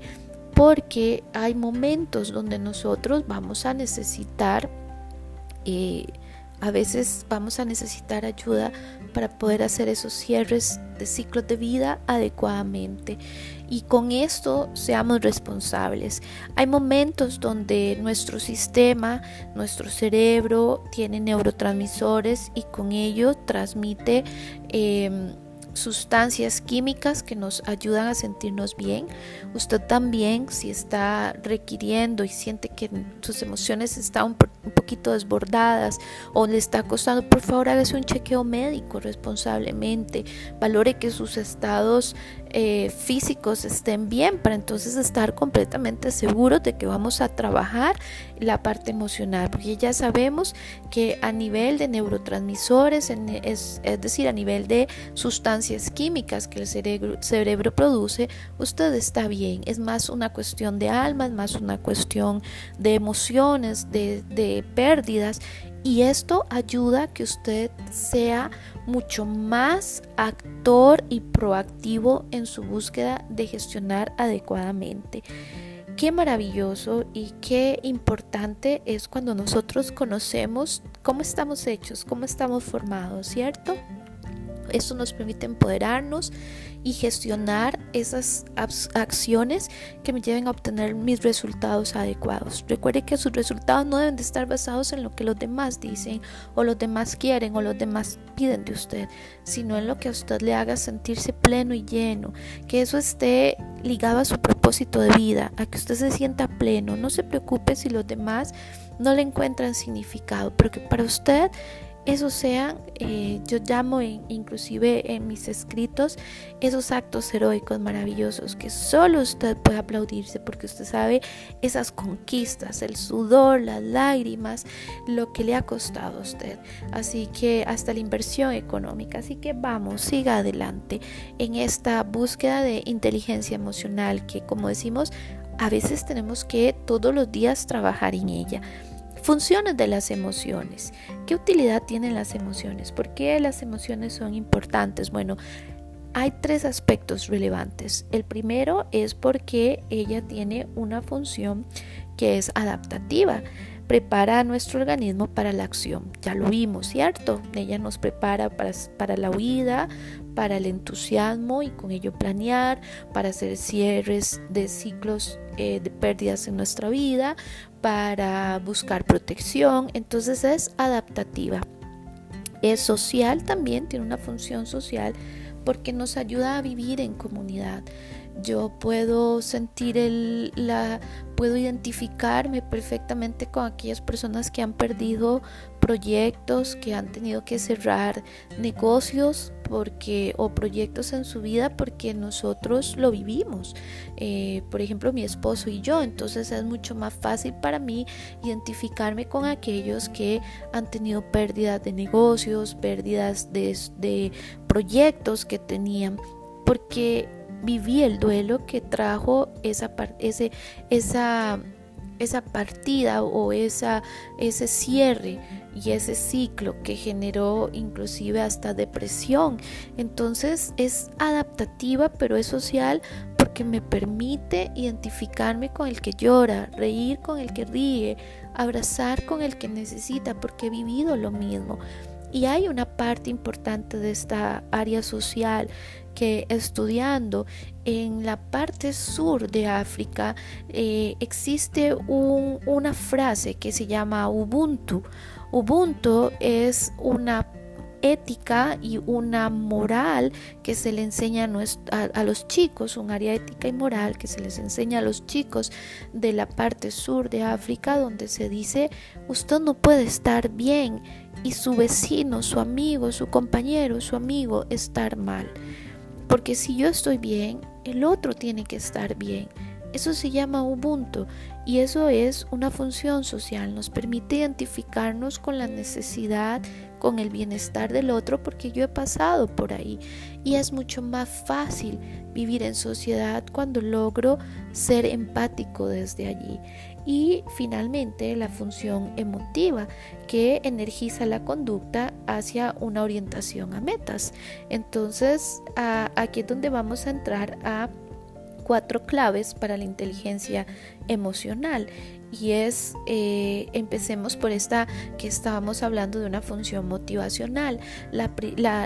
porque 0.54 1.24
hay 1.32 1.54
momentos 1.54 2.32
donde 2.32 2.58
nosotros 2.58 3.24
vamos 3.26 3.64
a 3.64 3.72
necesitar... 3.72 4.68
Eh, 5.64 6.04
a 6.60 6.70
veces 6.70 7.26
vamos 7.28 7.60
a 7.60 7.64
necesitar 7.64 8.24
ayuda 8.24 8.72
para 9.12 9.38
poder 9.38 9.62
hacer 9.62 9.88
esos 9.88 10.12
cierres 10.12 10.80
de 10.98 11.06
ciclos 11.06 11.46
de 11.46 11.56
vida 11.56 12.00
adecuadamente. 12.06 13.18
Y 13.68 13.82
con 13.82 14.12
esto 14.12 14.70
seamos 14.74 15.20
responsables. 15.20 16.22
Hay 16.54 16.66
momentos 16.66 17.40
donde 17.40 17.98
nuestro 18.00 18.38
sistema, 18.38 19.22
nuestro 19.54 19.90
cerebro 19.90 20.84
tiene 20.92 21.20
neurotransmisores 21.20 22.52
y 22.54 22.62
con 22.64 22.92
ello 22.92 23.34
transmite... 23.34 24.24
Eh, 24.68 25.34
sustancias 25.76 26.60
químicas 26.60 27.22
que 27.22 27.36
nos 27.36 27.62
ayudan 27.66 28.08
a 28.08 28.14
sentirnos 28.14 28.76
bien. 28.76 29.06
Usted 29.54 29.80
también, 29.80 30.46
si 30.50 30.70
está 30.70 31.34
requiriendo 31.42 32.24
y 32.24 32.28
siente 32.28 32.68
que 32.68 32.90
sus 33.20 33.42
emociones 33.42 33.96
están 33.96 34.26
un, 34.26 34.34
poquito 34.74 35.12
desbordadas 35.12 35.98
o 36.34 36.46
le 36.46 36.56
está 36.56 36.82
costando, 36.82 37.28
por 37.28 37.40
favor 37.40 37.68
hágase 37.68 37.96
un 37.96 38.04
chequeo 38.04 38.44
médico 38.44 39.00
responsablemente. 39.00 40.24
Valore 40.60 40.94
que 40.94 41.10
sus 41.10 41.36
estados 41.36 42.16
eh, 42.50 42.90
físicos 42.90 43.64
estén 43.64 44.08
bien 44.08 44.38
para 44.38 44.54
entonces 44.54 44.96
estar 44.96 45.34
completamente 45.34 46.10
seguros 46.10 46.62
de 46.62 46.76
que 46.76 46.86
vamos 46.86 47.20
a 47.20 47.28
trabajar 47.28 47.96
la 48.38 48.62
parte 48.62 48.90
emocional, 48.90 49.50
porque 49.50 49.76
ya 49.76 49.92
sabemos 49.92 50.54
que 50.90 51.18
a 51.22 51.32
nivel 51.32 51.78
de 51.78 51.88
neurotransmisores, 51.88 53.10
es, 53.10 53.80
es 53.82 54.00
decir, 54.00 54.28
a 54.28 54.32
nivel 54.32 54.66
de 54.68 54.88
sustancias 55.14 55.90
químicas 55.90 56.48
que 56.48 56.60
el 56.60 56.66
cerebro, 56.66 57.22
cerebro 57.22 57.74
produce, 57.74 58.28
usted 58.58 58.94
está 58.94 59.28
bien. 59.28 59.62
Es 59.66 59.78
más 59.78 60.08
una 60.08 60.32
cuestión 60.32 60.78
de 60.78 60.88
alma, 60.88 61.26
es 61.26 61.32
más 61.32 61.54
una 61.54 61.78
cuestión 61.78 62.42
de 62.78 62.94
emociones, 62.94 63.90
de, 63.90 64.22
de 64.22 64.64
pérdidas 64.74 65.40
y 65.86 66.02
esto 66.02 66.46
ayuda 66.50 67.04
a 67.04 67.06
que 67.06 67.22
usted 67.22 67.70
sea 67.92 68.50
mucho 68.86 69.24
más 69.24 70.02
actor 70.16 71.04
y 71.08 71.20
proactivo 71.20 72.24
en 72.32 72.46
su 72.46 72.64
búsqueda 72.64 73.24
de 73.30 73.46
gestionar 73.46 74.12
adecuadamente. 74.18 75.22
Qué 75.96 76.10
maravilloso 76.10 77.04
y 77.14 77.34
qué 77.40 77.78
importante 77.84 78.82
es 78.84 79.06
cuando 79.06 79.36
nosotros 79.36 79.92
conocemos 79.92 80.82
cómo 81.04 81.20
estamos 81.20 81.64
hechos, 81.68 82.04
cómo 82.04 82.24
estamos 82.24 82.64
formados, 82.64 83.28
¿cierto? 83.28 83.76
Esto 84.72 84.96
nos 84.96 85.12
permite 85.12 85.46
empoderarnos 85.46 86.32
y 86.86 86.92
gestionar 86.92 87.80
esas 87.92 88.44
acciones 88.54 89.70
que 90.04 90.12
me 90.12 90.20
lleven 90.20 90.46
a 90.46 90.52
obtener 90.52 90.94
mis 90.94 91.20
resultados 91.20 91.96
adecuados. 91.96 92.64
Recuerde 92.68 93.02
que 93.02 93.16
sus 93.16 93.32
resultados 93.32 93.84
no 93.84 93.98
deben 93.98 94.14
de 94.14 94.22
estar 94.22 94.46
basados 94.46 94.92
en 94.92 95.02
lo 95.02 95.10
que 95.10 95.24
los 95.24 95.36
demás 95.36 95.80
dicen 95.80 96.22
o 96.54 96.62
los 96.62 96.78
demás 96.78 97.16
quieren 97.16 97.56
o 97.56 97.60
los 97.60 97.76
demás 97.76 98.20
piden 98.36 98.64
de 98.64 98.72
usted, 98.72 99.08
sino 99.42 99.76
en 99.76 99.88
lo 99.88 99.98
que 99.98 100.06
a 100.06 100.12
usted 100.12 100.40
le 100.42 100.54
haga 100.54 100.76
sentirse 100.76 101.32
pleno 101.32 101.74
y 101.74 101.84
lleno, 101.84 102.32
que 102.68 102.82
eso 102.82 102.98
esté 102.98 103.56
ligado 103.82 104.20
a 104.20 104.24
su 104.24 104.38
propósito 104.38 105.00
de 105.00 105.10
vida, 105.16 105.50
a 105.56 105.66
que 105.66 105.78
usted 105.78 105.96
se 105.96 106.12
sienta 106.12 106.46
pleno. 106.46 106.96
No 106.96 107.10
se 107.10 107.24
preocupe 107.24 107.74
si 107.74 107.88
los 107.88 108.06
demás 108.06 108.54
no 109.00 109.12
le 109.12 109.22
encuentran 109.22 109.74
significado, 109.74 110.56
porque 110.56 110.78
para 110.78 111.02
usted 111.02 111.50
esos 112.06 112.32
sean, 112.32 112.78
eh, 112.94 113.40
yo 113.46 113.58
llamo 113.58 114.00
inclusive 114.00 115.12
en 115.12 115.26
mis 115.26 115.48
escritos, 115.48 116.16
esos 116.60 116.92
actos 116.92 117.34
heroicos 117.34 117.80
maravillosos 117.80 118.54
que 118.54 118.70
solo 118.70 119.20
usted 119.20 119.56
puede 119.56 119.78
aplaudirse 119.78 120.38
porque 120.38 120.66
usted 120.66 120.84
sabe 120.84 121.20
esas 121.62 121.90
conquistas, 121.90 122.82
el 122.82 122.96
sudor, 122.96 123.60
las 123.60 123.82
lágrimas, 123.82 124.64
lo 125.08 125.32
que 125.32 125.42
le 125.42 125.56
ha 125.56 125.62
costado 125.62 126.18
a 126.18 126.22
usted. 126.22 126.58
Así 126.92 127.26
que 127.26 127.64
hasta 127.66 127.92
la 127.92 127.98
inversión 127.98 128.52
económica. 128.52 129.18
Así 129.18 129.36
que 129.36 129.52
vamos, 129.52 130.00
siga 130.00 130.38
adelante 130.38 131.00
en 131.38 131.56
esta 131.56 132.02
búsqueda 132.04 132.62
de 132.62 132.82
inteligencia 132.86 133.56
emocional 133.56 134.26
que 134.26 134.42
como 134.42 134.68
decimos, 134.68 135.12
a 135.58 135.70
veces 135.70 136.04
tenemos 136.04 136.44
que 136.44 136.74
todos 136.84 137.14
los 137.14 137.32
días 137.32 137.66
trabajar 137.66 138.14
en 138.14 138.28
ella. 138.28 138.60
Funciones 139.26 139.76
de 139.76 139.88
las 139.88 140.12
emociones. 140.12 140.92
¿Qué 141.26 141.34
utilidad 141.34 141.82
tienen 141.82 142.14
las 142.14 142.36
emociones? 142.36 142.92
¿Por 142.92 143.12
qué 143.12 143.40
las 143.40 143.60
emociones 143.60 144.12
son 144.12 144.34
importantes? 144.34 145.10
Bueno, 145.10 145.36
hay 146.14 146.32
tres 146.40 146.64
aspectos 146.64 147.26
relevantes. 147.26 148.06
El 148.12 148.22
primero 148.22 148.86
es 148.92 149.16
porque 149.16 149.82
ella 149.90 150.22
tiene 150.22 150.68
una 150.76 151.02
función 151.02 151.66
que 152.16 152.38
es 152.38 152.52
adaptativa. 152.54 153.42
Prepara 153.88 154.38
a 154.38 154.44
nuestro 154.44 154.78
organismo 154.78 155.26
para 155.26 155.52
la 155.52 155.64
acción. 155.64 156.12
Ya 156.22 156.36
lo 156.36 156.48
vimos, 156.48 156.86
¿cierto? 156.86 157.42
Ella 157.52 157.78
nos 157.78 157.98
prepara 157.98 158.50
para, 158.50 159.16
la 159.16 159.30
huida, 159.30 159.88
para 160.36 160.56
el 160.56 160.66
entusiasmo 160.66 161.64
y 161.64 161.70
con 161.70 161.90
ello 161.90 162.12
planear, 162.12 162.80
para 163.12 163.30
hacer 163.30 163.56
cierres 163.56 164.40
de 164.50 164.68
ciclos 164.68 165.40
eh, 165.56 165.80
de 165.80 165.90
pérdidas 165.90 166.46
en 166.46 166.56
nuestra 166.56 166.90
vida, 166.90 167.34
para 167.80 168.58
buscar 168.58 169.04
protección, 169.04 169.90
entonces 169.94 170.44
es 170.44 170.72
adaptativa. 170.76 171.60
Es 172.62 172.80
social 172.80 173.44
también, 173.44 173.88
tiene 173.88 174.04
una 174.04 174.18
función 174.18 174.66
social 174.66 175.12
porque 175.64 175.92
nos 175.92 176.16
ayuda 176.16 176.56
a 176.56 176.62
vivir 176.62 177.00
en 177.00 177.14
comunidad. 177.14 177.82
Yo 178.42 178.70
puedo 178.78 179.40
sentir 179.42 179.96
el, 179.96 180.52
la, 180.54 181.00
puedo 181.36 181.56
identificarme 181.56 182.62
perfectamente 182.62 183.46
con 183.46 183.64
aquellas 183.64 184.00
personas 184.00 184.50
que 184.50 184.62
han 184.62 184.74
perdido 184.74 185.42
proyectos, 185.86 186.74
que 186.74 186.96
han 186.96 187.12
tenido 187.12 187.44
que 187.44 187.60
cerrar 187.60 188.24
negocios 188.58 189.52
porque 189.62 190.34
o 190.36 190.48
proyectos 190.48 191.12
en 191.12 191.24
su 191.24 191.42
vida 191.42 191.76
porque 191.76 192.12
nosotros 192.12 192.96
lo 192.96 193.12
vivimos. 193.12 193.76
Eh, 194.16 194.64
por 194.68 194.80
ejemplo, 194.80 195.12
mi 195.12 195.22
esposo 195.22 195.70
y 195.70 195.80
yo. 195.80 196.02
Entonces 196.02 196.50
es 196.50 196.64
mucho 196.64 196.96
más 196.96 197.14
fácil 197.14 197.54
para 197.62 197.78
mí 197.78 198.04
identificarme 198.42 199.26
con 199.26 199.44
aquellos 199.44 200.08
que 200.08 200.40
han 200.72 200.90
tenido 200.90 201.22
pérdidas 201.30 201.80
de 201.84 201.92
negocios, 201.92 202.74
pérdidas 202.74 203.52
de, 203.52 203.78
de 203.98 204.32
proyectos 204.66 205.44
que 205.44 205.60
tenían, 205.60 206.18
porque 206.64 207.28
viví 207.62 208.02
el 208.02 208.18
duelo 208.18 208.66
que 208.66 208.80
trajo 208.80 209.52
esa, 209.62 209.94
ese, 210.18 210.50
esa, 210.90 211.60
esa 212.18 212.42
partida 212.42 213.22
o 213.22 213.52
esa, 213.52 214.02
ese 214.38 214.66
cierre 214.66 215.40
y 215.74 215.90
ese 215.90 216.14
ciclo 216.14 216.82
que 216.82 216.96
generó 216.96 217.70
inclusive 217.72 218.40
hasta 218.40 218.74
depresión. 218.74 219.58
Entonces 219.96 220.72
es 220.76 221.10
adaptativa 221.18 222.08
pero 222.08 222.36
es 222.36 222.46
social 222.46 223.02
porque 223.36 223.64
me 223.64 223.80
permite 223.80 224.70
identificarme 224.74 225.72
con 225.72 225.88
el 225.88 226.00
que 226.00 226.12
llora, 226.12 226.70
reír 226.76 227.18
con 227.20 227.38
el 227.38 227.52
que 227.52 227.64
ríe, 227.64 228.16
abrazar 228.54 229.24
con 229.24 229.42
el 229.42 229.58
que 229.58 229.68
necesita 229.68 230.34
porque 230.34 230.66
he 230.66 230.70
vivido 230.70 231.16
lo 231.16 231.30
mismo. 231.30 231.78
Y 232.36 232.44
hay 232.44 232.68
una 232.68 232.84
parte 232.84 233.30
importante 233.30 233.96
de 233.96 234.10
esta 234.10 234.62
área 234.70 235.02
social 235.02 235.70
que 236.14 236.44
estudiando 236.50 237.46
en 237.86 238.26
la 238.26 238.36
parte 238.36 238.92
sur 238.92 239.50
de 239.50 239.66
África 239.68 240.36
eh, 240.68 241.14
existe 241.20 241.94
una 241.94 242.92
frase 242.92 243.54
que 243.54 243.72
se 243.72 243.86
llama 243.86 244.28
Ubuntu. 244.28 245.02
Ubuntu 245.50 246.30
es 246.38 246.92
una 246.98 247.50
ética 248.02 248.78
y 248.80 248.98
una 248.98 249.48
moral 249.50 250.32
que 250.62 250.74
se 250.74 250.92
le 250.92 251.02
enseña 251.02 251.50
a, 251.90 252.24
los 252.24 252.46
chicos, 252.48 252.96
un 252.96 253.10
área 253.10 253.34
ética 253.34 253.68
y 253.68 253.72
moral 253.72 254.18
que 254.18 254.26
se 254.26 254.40
les 254.40 254.58
enseña 254.58 254.98
a 254.98 255.02
los 255.02 255.26
chicos 255.26 255.72
de 256.12 256.32
la 256.32 256.48
parte 256.48 256.90
sur 256.90 257.30
de 257.30 257.42
África, 257.42 257.98
donde 257.98 258.28
se 258.28 258.48
dice, 258.48 258.90
usted 259.28 259.60
no 259.60 259.74
puede 259.74 260.04
estar 260.04 260.50
bien 260.50 261.02
y 261.42 261.52
su 261.52 261.74
vecino, 261.74 262.42
su 262.42 262.60
amigo, 262.60 263.12
su 263.12 263.28
compañero, 263.28 264.00
su 264.00 264.16
amigo 264.16 264.66
estar 264.70 265.16
mal. 265.16 265.48
Porque 266.28 266.54
si 266.54 266.76
yo 266.76 266.88
estoy 266.88 267.18
bien, 267.18 267.60
el 267.84 268.04
otro 268.04 268.34
tiene 268.34 268.64
que 268.64 268.76
estar 268.76 269.16
bien. 269.16 269.48
Eso 269.92 270.12
se 270.12 270.30
llama 270.30 270.62
Ubuntu 270.62 271.26
y 271.64 271.78
eso 271.78 272.08
es 272.08 272.46
una 272.50 272.70
función 272.70 273.24
social. 273.24 273.74
Nos 273.74 273.88
permite 273.88 274.36
identificarnos 274.36 275.38
con 275.38 275.58
la 275.58 275.68
necesidad, 275.68 276.60
con 276.98 277.18
el 277.18 277.30
bienestar 277.30 277.92
del 277.92 278.10
otro 278.10 278.42
porque 278.42 278.72
yo 278.72 278.84
he 278.84 278.88
pasado 278.88 279.46
por 279.46 279.72
ahí. 279.72 279.98
Y 280.44 280.56
es 280.56 280.72
mucho 280.72 281.00
más 281.00 281.44
fácil 281.46 281.98
vivir 282.34 282.62
en 282.62 282.74
sociedad 282.74 283.44
cuando 283.52 283.80
logro 283.80 284.38
ser 284.72 285.06
empático 285.06 285.86
desde 285.86 286.26
allí. 286.26 286.60
Y 287.06 287.44
finalmente 287.56 288.34
la 288.34 288.48
función 288.48 289.12
emotiva 289.16 289.86
que 290.26 290.60
energiza 290.64 291.24
la 291.24 291.44
conducta 291.44 292.12
hacia 292.26 292.74
una 292.80 293.04
orientación 293.04 293.72
a 293.74 293.80
metas. 293.80 294.34
Entonces 294.70 295.62
aquí 295.76 296.40
es 296.40 296.46
donde 296.48 296.68
vamos 296.68 297.06
a 297.06 297.10
entrar 297.10 297.58
a 297.62 297.88
cuatro 298.64 299.06
claves 299.06 299.54
para 299.54 299.76
la 299.76 299.84
inteligencia 299.84 300.66
emocional 301.06 301.86
y 302.32 302.52
es, 302.52 302.94
eh, 303.06 303.68
empecemos 303.72 304.36
por 304.36 304.50
esta 304.50 304.86
que 305.18 305.28
estábamos 305.28 305.82
hablando 305.82 306.18
de 306.18 306.26
una 306.26 306.42
función 306.42 306.88
motivacional. 306.88 307.80
La, 308.12 308.30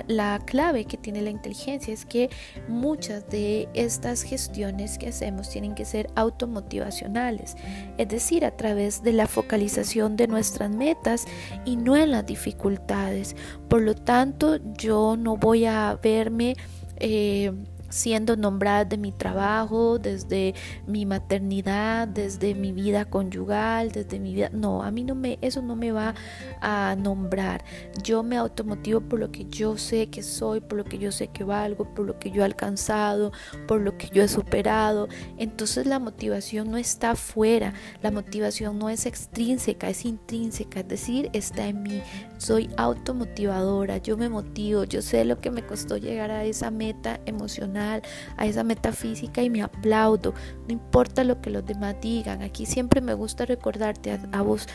la, 0.07 0.39
clave 0.45 0.85
que 0.85 0.97
tiene 0.97 1.23
la 1.23 1.31
inteligencia 1.31 1.93
es 1.93 2.05
que 2.05 2.31
muchas 2.69 3.29
de 3.29 3.69
estas 3.75 4.23
gestiones 4.23 4.99
que 4.99 5.09
hacemos 5.09 5.49
tienen 5.51 5.75
que 5.75 5.85
ser 5.85 6.11
automotivacionales, 6.15 7.57
es 7.99 8.09
decir, 8.09 8.45
a 8.45 8.57
través 8.57 9.03
de 9.03 9.13
la 9.13 9.27
focalización 9.27 10.17
de 10.17 10.29
nuestras 10.29 10.71
metas 10.71 11.27
y 11.65 11.77
no 11.77 11.97
en 11.97 12.11
las 12.11 12.27
dificultades. 12.27 13.37
Por 13.69 13.83
lo 13.83 13.95
tanto, 13.95 14.59
yo 14.77 15.17
no 15.17 15.37
voy 15.37 15.65
a 15.65 15.99
verme... 16.03 16.57
Eh, 16.97 17.53
siendo 17.91 18.37
nombrada 18.37 18.85
de 18.85 18.97
mi 18.97 19.13
trabajo, 19.13 19.99
desde 19.99 20.55
mi 20.87 21.05
maternidad, 21.05 22.09
desde 22.09 22.55
mi 22.55 22.73
vida 22.73 23.05
conyugal, 23.05 23.93
desde 23.93 24.19
mi 24.19 24.35
vida. 24.35 24.49
No, 24.53 24.83
a 24.83 24.91
mí 24.91 25.05
no 25.05 25.15
me, 25.15 25.39
eso 25.43 25.61
no 25.61 25.77
me 25.77 25.93
va 25.93 26.15
a 26.61 26.97
nombrar. 26.99 27.65
Yo 28.03 28.23
me 28.23 28.37
automotivo 28.37 29.01
por 29.01 29.19
lo 29.19 29.31
que 29.31 29.45
yo 29.47 29.77
sé 29.77 30.09
que 30.09 30.23
soy, 30.23 30.61
por 30.61 30.79
lo 30.79 30.85
que 30.85 30.99
yo 30.99 31.13
sé 31.13 31.29
que 31.29 31.45
valgo, 31.45 31.95
por 31.95 32.07
lo 32.07 32.19
que 32.19 32.31
yo 32.31 32.43
he 32.43 32.45
alcanzado, 32.45 33.33
por 33.67 33.81
lo 33.81 33.99
que 33.99 34.09
yo 34.09 34.23
he 34.23 34.29
superado. 34.29 35.09
Entonces 35.37 35.87
la 35.87 35.99
motivación 35.99 36.71
no 36.71 36.77
está 36.77 37.11
afuera, 37.13 37.75
la 38.03 38.11
motivación 38.11 38.79
no 38.79 38.89
es 38.89 39.07
extrínseca, 39.07 39.89
es 39.89 40.05
intrínseca, 40.05 40.81
es 40.81 40.89
decir, 40.89 41.31
está 41.33 41.67
en 41.67 41.83
mí. 41.83 42.03
Soy 42.41 42.71
automotivadora, 42.79 43.99
yo 43.99 44.17
me 44.17 44.31
motivo, 44.31 44.85
yo 44.85 45.03
sé 45.03 45.25
lo 45.27 45.41
que 45.41 45.51
me 45.51 45.65
costó 45.65 45.99
llegar 45.99 46.31
a 46.31 46.45
esa 46.45 46.71
meta 46.71 47.21
emocional 47.27 48.03
a 48.37 48.47
esa 48.47 48.65
metafísica 48.65 49.43
y 49.43 49.51
me 49.51 49.63
aplaudo. 49.63 50.35
No 50.67 50.73
importa 50.73 51.25
lo 51.25 51.41
que 51.41 51.51
los 51.51 51.65
demás 51.65 51.97
digan. 52.01 52.43
Aquí 52.43 52.67
siempre 52.67 53.01
me 53.01 53.15
gusta 53.15 53.45
recordarte 53.45 54.19
a, 54.33 54.43
vos, 54.43 54.67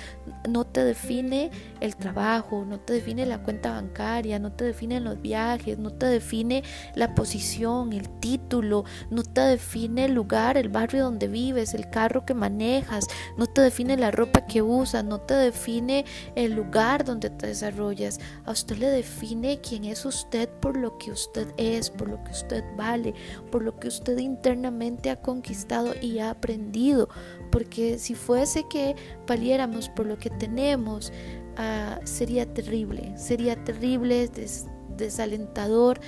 no 0.48 0.66
te 0.66 0.84
define 0.84 1.52
el 1.80 1.96
trabajo, 1.96 2.66
no 2.66 2.80
te 2.80 2.94
define 2.94 3.26
la 3.26 3.42
cuenta 3.42 3.72
bancaria, 3.72 4.40
no 4.40 4.52
te 4.52 4.66
define 4.66 5.00
los 5.00 5.22
viajes, 5.22 5.78
no 5.78 5.92
te 5.92 6.06
define 6.06 6.64
la 6.96 7.16
posición, 7.16 7.94
el 7.94 8.10
título, 8.20 8.86
no 9.10 9.24
te 9.24 9.42
define 9.42 10.06
el 10.06 10.14
lugar, 10.14 10.58
el 10.58 10.70
barrio 10.70 11.04
donde 11.04 11.28
vives, 11.28 11.74
el 11.74 11.90
carro 11.90 12.26
que 12.26 12.34
manejas, 12.34 13.08
no 13.38 13.48
te 13.48 13.62
define 13.62 13.98
la 13.98 14.12
ropa 14.12 14.46
que 14.46 14.62
usas, 14.62 15.04
no 15.04 15.20
te 15.22 15.34
define 15.34 16.06
el 16.36 16.54
lugar 16.54 17.06
donde 17.06 17.30
te 17.30 17.48
desarrollas. 17.56 18.20
A 18.46 18.52
usted 18.52 18.78
le 18.78 18.90
define 18.90 19.60
quién 19.62 19.86
es 19.86 20.06
usted 20.06 20.50
por 20.62 20.78
lo 20.78 20.98
que 20.98 21.12
usted 21.12 21.48
es, 21.58 21.90
por 21.90 22.10
lo 22.10 22.24
que 22.24 22.32
usted 22.32 22.64
va 22.80 22.96
por 23.52 23.62
lo 23.64 23.78
que 23.80 23.88
usted 23.88 24.18
internamente 24.18 25.10
ha 25.10 25.22
conquistado 25.22 25.94
y 26.02 26.20
ha 26.20 26.30
aprendido. 26.30 27.10
Porque 27.52 27.98
si 27.98 28.16
fuese 28.16 28.68
que 28.70 28.96
valiéramos 29.28 29.90
por 29.90 30.06
lo 30.06 30.18
que 30.18 30.30
tenemos, 30.30 31.12
ah, 31.58 32.00
sería 32.04 32.46
terrible, 32.54 33.18
sería 33.18 33.56
terrible, 33.64 34.30
desalentador 34.98 36.00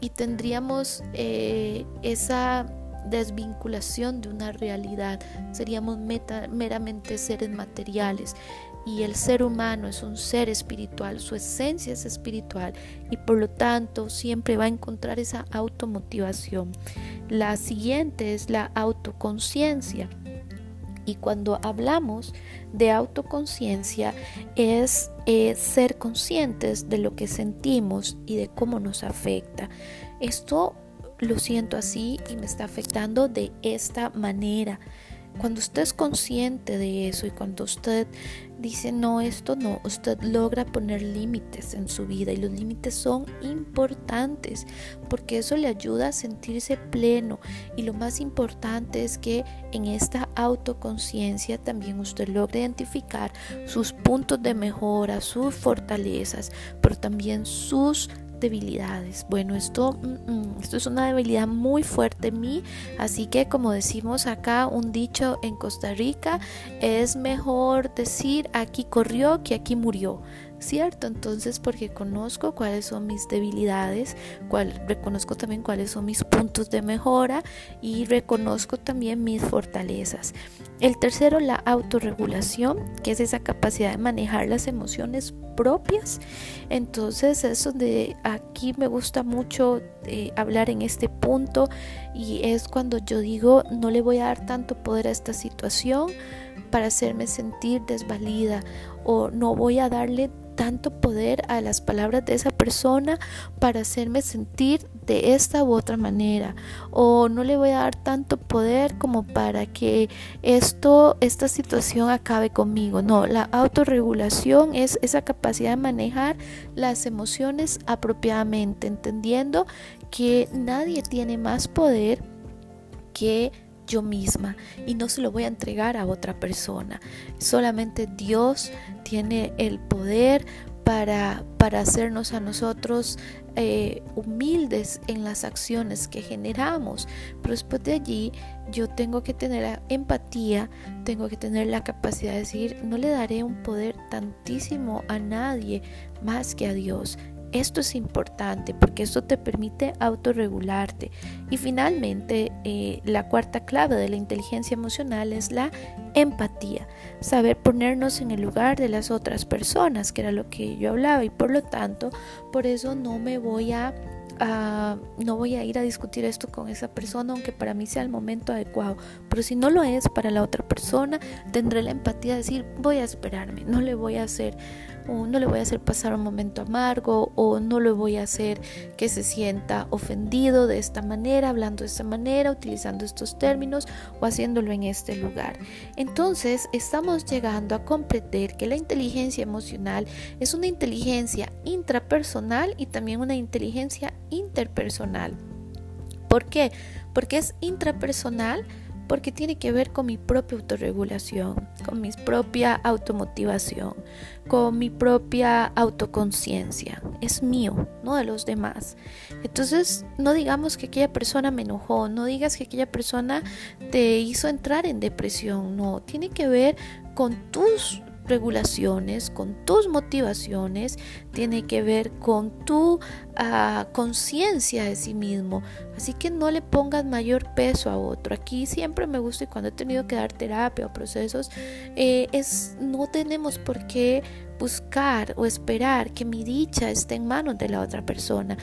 y 0.00 0.10
tendríamos 0.10 1.02
eh, 1.12 1.84
esa 2.02 2.66
desvinculación 3.10 4.20
de 4.20 4.28
una 4.28 4.52
realidad, 4.52 5.20
seríamos 5.52 5.98
meramente 5.98 7.16
seres 7.16 7.48
materiales 7.48 8.34
y 8.88 9.02
el 9.02 9.14
ser 9.14 9.42
humano 9.42 9.86
es 9.86 10.02
un 10.02 10.16
ser 10.16 10.48
espiritual, 10.48 11.20
su 11.20 11.34
esencia 11.34 11.92
es 11.92 12.06
espiritual 12.06 12.72
y 13.10 13.18
por 13.18 13.36
lo 13.36 13.50
tanto 13.50 14.08
siempre 14.08 14.56
va 14.56 14.64
a 14.64 14.68
encontrar 14.68 15.20
esa 15.20 15.44
automotivación. 15.50 16.72
La 17.28 17.58
siguiente 17.58 18.32
es 18.32 18.48
la 18.48 18.70
autoconciencia. 18.74 20.08
Y 21.04 21.16
cuando 21.16 21.58
hablamos 21.62 22.34
de 22.72 22.90
autoconciencia 22.90 24.14
es 24.56 25.10
eh, 25.26 25.54
ser 25.54 25.98
conscientes 25.98 26.88
de 26.88 26.98
lo 26.98 27.14
que 27.14 27.26
sentimos 27.26 28.16
y 28.24 28.36
de 28.36 28.48
cómo 28.48 28.80
nos 28.80 29.04
afecta. 29.04 29.68
Esto 30.18 30.74
lo 31.18 31.38
siento 31.38 31.76
así 31.76 32.20
y 32.30 32.36
me 32.36 32.46
está 32.46 32.64
afectando 32.64 33.28
de 33.28 33.52
esta 33.62 34.10
manera. 34.10 34.80
Cuando 35.38 35.60
usted 35.60 35.82
es 35.82 35.92
consciente 35.92 36.78
de 36.78 37.08
eso 37.08 37.26
y 37.26 37.30
cuando 37.30 37.64
usted 37.64 38.06
dice 38.58 38.90
no, 38.90 39.20
esto 39.20 39.54
no, 39.54 39.80
usted 39.84 40.20
logra 40.20 40.66
poner 40.66 41.00
límites 41.00 41.74
en 41.74 41.88
su 41.88 42.06
vida 42.06 42.32
y 42.32 42.36
los 42.36 42.50
límites 42.50 42.94
son 42.94 43.24
importantes 43.42 44.66
porque 45.08 45.38
eso 45.38 45.56
le 45.56 45.68
ayuda 45.68 46.08
a 46.08 46.12
sentirse 46.12 46.76
pleno 46.76 47.38
y 47.76 47.82
lo 47.82 47.94
más 47.94 48.20
importante 48.20 49.04
es 49.04 49.16
que 49.16 49.44
en 49.72 49.86
esta 49.86 50.28
autoconciencia 50.34 51.58
también 51.58 52.00
usted 52.00 52.28
logra 52.28 52.58
identificar 52.58 53.32
sus 53.66 53.92
puntos 53.92 54.42
de 54.42 54.54
mejora, 54.54 55.20
sus 55.20 55.54
fortalezas, 55.54 56.50
pero 56.80 56.96
también 56.96 57.46
sus 57.46 58.10
debilidades. 58.40 59.26
Bueno, 59.28 59.54
esto, 59.54 59.92
mm, 59.92 60.30
mm, 60.30 60.56
esto 60.60 60.76
es 60.76 60.86
una 60.86 61.06
debilidad 61.06 61.46
muy 61.46 61.82
fuerte 61.82 62.28
en 62.28 62.40
mí, 62.40 62.62
así 62.98 63.26
que 63.26 63.48
como 63.48 63.72
decimos 63.72 64.26
acá 64.26 64.66
un 64.66 64.92
dicho 64.92 65.38
en 65.42 65.56
Costa 65.56 65.94
Rica, 65.94 66.40
es 66.80 67.16
mejor 67.16 67.94
decir 67.94 68.50
aquí 68.52 68.84
corrió 68.84 69.42
que 69.42 69.54
aquí 69.54 69.76
murió. 69.76 70.22
¿cierto? 70.60 71.06
Entonces, 71.06 71.58
porque 71.58 71.88
conozco 71.88 72.54
cuáles 72.54 72.86
son 72.86 73.06
mis 73.06 73.28
debilidades, 73.28 74.16
reconozco 74.86 75.36
también 75.36 75.62
cuáles 75.62 75.92
son 75.92 76.04
mis 76.04 76.24
puntos 76.24 76.70
de 76.70 76.82
mejora 76.82 77.42
y 77.80 78.04
reconozco 78.06 78.76
también 78.76 79.24
mis 79.24 79.42
fortalezas. 79.42 80.34
El 80.80 80.96
tercero, 80.98 81.40
la 81.40 81.56
autorregulación, 81.56 82.78
que 83.02 83.10
es 83.10 83.20
esa 83.20 83.40
capacidad 83.40 83.90
de 83.90 83.98
manejar 83.98 84.48
las 84.48 84.68
emociones 84.68 85.34
propias. 85.56 86.20
Entonces, 86.70 87.42
es 87.42 87.64
donde 87.64 88.16
aquí 88.22 88.74
me 88.76 88.86
gusta 88.86 89.24
mucho 89.24 89.80
eh, 90.04 90.30
hablar 90.36 90.70
en 90.70 90.82
este 90.82 91.08
punto 91.08 91.68
y 92.14 92.42
es 92.44 92.68
cuando 92.68 92.98
yo 92.98 93.18
digo, 93.18 93.64
no 93.72 93.90
le 93.90 94.02
voy 94.02 94.18
a 94.18 94.26
dar 94.26 94.46
tanto 94.46 94.76
poder 94.76 95.08
a 95.08 95.10
esta 95.10 95.32
situación 95.32 96.12
para 96.70 96.86
hacerme 96.86 97.26
sentir 97.26 97.82
desvalida 97.86 98.62
o 99.04 99.30
no 99.30 99.56
voy 99.56 99.80
a 99.80 99.88
darle 99.88 100.30
tanto 100.58 100.90
poder 100.90 101.42
a 101.46 101.60
las 101.60 101.80
palabras 101.80 102.24
de 102.24 102.34
esa 102.34 102.50
persona 102.50 103.20
para 103.60 103.82
hacerme 103.82 104.22
sentir 104.22 104.88
de 105.06 105.34
esta 105.34 105.62
u 105.62 105.72
otra 105.72 105.96
manera. 105.96 106.56
O 106.90 107.28
no 107.28 107.44
le 107.44 107.56
voy 107.56 107.70
a 107.70 107.78
dar 107.78 107.94
tanto 107.94 108.36
poder 108.38 108.98
como 108.98 109.22
para 109.22 109.66
que 109.66 110.10
esto 110.42 111.16
esta 111.20 111.46
situación 111.46 112.10
acabe 112.10 112.50
conmigo. 112.50 113.02
No 113.02 113.28
la 113.28 113.44
autorregulación 113.44 114.74
es 114.74 114.98
esa 115.00 115.22
capacidad 115.22 115.70
de 115.70 115.76
manejar 115.76 116.36
las 116.74 117.06
emociones 117.06 117.78
apropiadamente 117.86 118.88
entendiendo 118.88 119.64
que 120.10 120.48
nadie 120.52 121.02
tiene 121.02 121.38
más 121.38 121.68
poder 121.68 122.20
que 123.12 123.52
yo 123.88 124.02
misma 124.02 124.56
y 124.86 124.94
no 124.94 125.08
se 125.08 125.20
lo 125.20 125.32
voy 125.32 125.44
a 125.44 125.48
entregar 125.48 125.96
a 125.96 126.06
otra 126.06 126.38
persona. 126.38 127.00
Solamente 127.38 128.06
Dios 128.06 128.70
tiene 129.02 129.52
el 129.58 129.80
poder 129.80 130.46
para, 130.84 131.44
para 131.58 131.80
hacernos 131.80 132.32
a 132.32 132.40
nosotros 132.40 133.18
eh, 133.56 134.02
humildes 134.14 135.00
en 135.06 135.24
las 135.24 135.44
acciones 135.44 136.08
que 136.08 136.22
generamos. 136.22 137.08
Pero 137.42 137.52
después 137.52 137.82
de 137.82 137.94
allí 137.94 138.32
yo 138.70 138.88
tengo 138.88 139.22
que 139.22 139.34
tener 139.34 139.82
empatía, 139.88 140.70
tengo 141.04 141.28
que 141.28 141.36
tener 141.36 141.66
la 141.66 141.84
capacidad 141.84 142.32
de 142.32 142.38
decir, 142.38 142.80
no 142.84 142.96
le 142.96 143.08
daré 143.08 143.42
un 143.42 143.62
poder 143.62 143.96
tantísimo 144.10 145.02
a 145.08 145.18
nadie 145.18 145.82
más 146.22 146.54
que 146.54 146.68
a 146.68 146.72
Dios. 146.72 147.18
Esto 147.52 147.80
es 147.80 147.94
importante 147.94 148.74
porque 148.74 149.02
esto 149.02 149.24
te 149.24 149.38
permite 149.38 149.94
autorregularte. 150.00 151.10
Y 151.50 151.56
finalmente, 151.56 152.52
eh, 152.64 153.00
la 153.04 153.28
cuarta 153.28 153.64
clave 153.64 153.96
de 153.96 154.08
la 154.08 154.16
inteligencia 154.16 154.74
emocional 154.74 155.32
es 155.32 155.50
la 155.50 155.70
empatía. 156.14 156.86
Saber 157.20 157.56
ponernos 157.56 158.20
en 158.20 158.30
el 158.30 158.42
lugar 158.42 158.78
de 158.78 158.88
las 158.88 159.10
otras 159.10 159.44
personas, 159.44 160.12
que 160.12 160.22
era 160.22 160.32
lo 160.32 160.48
que 160.50 160.76
yo 160.76 160.90
hablaba. 160.90 161.24
Y 161.24 161.30
por 161.30 161.50
lo 161.50 161.62
tanto, 161.62 162.10
por 162.52 162.66
eso 162.66 162.94
no 162.94 163.18
me 163.18 163.38
voy 163.38 163.72
a 163.72 163.94
no 165.18 165.36
voy 165.36 165.56
a 165.56 165.64
ir 165.64 165.78
a 165.78 165.82
discutir 165.82 166.24
esto 166.24 166.48
con 166.48 166.68
esa 166.68 166.88
persona, 166.88 167.32
aunque 167.32 167.52
para 167.52 167.74
mí 167.74 167.86
sea 167.86 168.02
el 168.02 168.08
momento 168.08 168.52
adecuado. 168.52 168.96
Pero 169.28 169.42
si 169.42 169.56
no 169.56 169.70
lo 169.70 169.82
es 169.82 170.08
para 170.08 170.30
la 170.30 170.42
otra 170.42 170.66
persona, 170.66 171.18
tendré 171.52 171.82
la 171.82 171.90
empatía 171.90 172.32
de 172.32 172.38
decir, 172.38 172.64
voy 172.78 172.98
a 172.98 173.04
esperarme, 173.04 173.64
no 173.64 173.80
le 173.80 173.94
voy 173.94 174.16
a 174.16 174.24
hacer 174.24 174.56
o 175.08 175.26
no 175.26 175.38
le 175.38 175.46
voy 175.46 175.58
a 175.58 175.62
hacer 175.62 175.80
pasar 175.80 176.14
un 176.14 176.20
momento 176.20 176.62
amargo 176.62 177.32
o 177.34 177.60
no 177.60 177.80
le 177.80 177.90
voy 177.90 178.16
a 178.16 178.22
hacer 178.22 178.60
que 178.96 179.08
se 179.08 179.22
sienta 179.22 179.86
ofendido 179.90 180.66
de 180.66 180.78
esta 180.78 181.02
manera, 181.02 181.48
hablando 181.48 181.82
de 181.82 181.86
esta 181.86 182.04
manera, 182.04 182.50
utilizando 182.50 183.04
estos 183.04 183.38
términos 183.38 183.86
o 184.20 184.26
haciéndolo 184.26 184.72
en 184.72 184.84
este 184.84 185.16
lugar. 185.16 185.58
Entonces 185.96 186.68
estamos 186.72 187.24
llegando 187.24 187.74
a 187.74 187.84
comprender 187.84 188.56
que 188.56 188.66
la 188.66 188.76
inteligencia 188.76 189.42
emocional 189.42 190.06
es 190.40 190.54
una 190.54 190.66
inteligencia 190.66 191.52
intrapersonal 191.64 192.74
y 192.76 192.86
también 192.86 193.20
una 193.20 193.34
inteligencia 193.34 194.12
interpersonal. 194.30 195.34
¿Por 196.28 196.44
qué? 196.44 196.70
porque 197.18 197.38
es 197.38 197.56
intrapersonal, 197.60 198.64
porque 199.08 199.32
tiene 199.32 199.56
que 199.56 199.72
ver 199.72 199.90
con 199.90 200.06
mi 200.06 200.18
propia 200.18 200.58
autorregulación, 200.58 201.68
con 201.84 202.00
mi 202.00 202.10
propia 202.12 202.74
automotivación, 202.74 203.94
con 204.46 204.78
mi 204.78 204.90
propia 204.90 205.64
autoconciencia. 205.64 207.02
Es 207.20 207.42
mío, 207.42 207.88
no 208.04 208.14
de 208.16 208.24
los 208.24 208.44
demás. 208.44 208.96
Entonces, 209.42 210.04
no 210.18 210.34
digamos 210.34 210.76
que 210.76 210.86
aquella 210.86 211.12
persona 211.12 211.50
me 211.50 211.62
enojó, 211.62 212.08
no 212.08 212.26
digas 212.26 212.56
que 212.56 212.64
aquella 212.64 212.90
persona 212.90 213.42
te 213.90 214.18
hizo 214.18 214.48
entrar 214.48 214.86
en 214.86 215.00
depresión, 215.00 215.76
no, 215.76 216.00
tiene 216.02 216.28
que 216.28 216.46
ver 216.46 216.76
con 217.14 217.50
tus 217.50 218.02
regulaciones, 218.28 219.30
con 219.30 219.64
tus 219.64 219.88
motivaciones, 219.88 220.96
tiene 221.32 221.66
que 221.66 221.82
ver 221.82 222.10
con 222.18 222.64
tu 222.64 223.00
ah, 223.36 223.88
conciencia 223.92 224.84
de 224.84 224.96
sí 224.96 225.14
mismo. 225.14 225.62
Así 225.96 226.12
que 226.14 226.30
no 226.30 226.50
le 226.50 226.62
pongas 226.62 227.04
mayor 227.04 227.54
peso 227.54 227.90
a 227.90 227.96
otro. 227.96 228.34
Aquí 228.34 228.66
siempre 228.66 229.06
me 229.06 229.18
gusta 229.18 229.44
y 229.44 229.46
cuando 229.46 229.68
he 229.68 229.72
tenido 229.72 230.06
que 230.06 230.16
dar 230.16 230.32
terapia 230.32 230.86
o 230.86 230.92
procesos, 230.92 231.50
eh, 231.96 232.28
es 232.32 232.76
no 232.80 233.06
tenemos 233.06 233.58
por 233.58 233.86
qué 233.86 234.22
buscar 234.58 235.34
o 235.36 235.46
esperar 235.46 236.12
que 236.12 236.24
mi 236.24 236.44
dicha 236.44 236.90
esté 236.90 237.14
en 237.14 237.26
manos 237.26 237.58
de 237.58 237.68
la 237.68 237.80
otra 237.80 238.04
persona, 238.04 238.56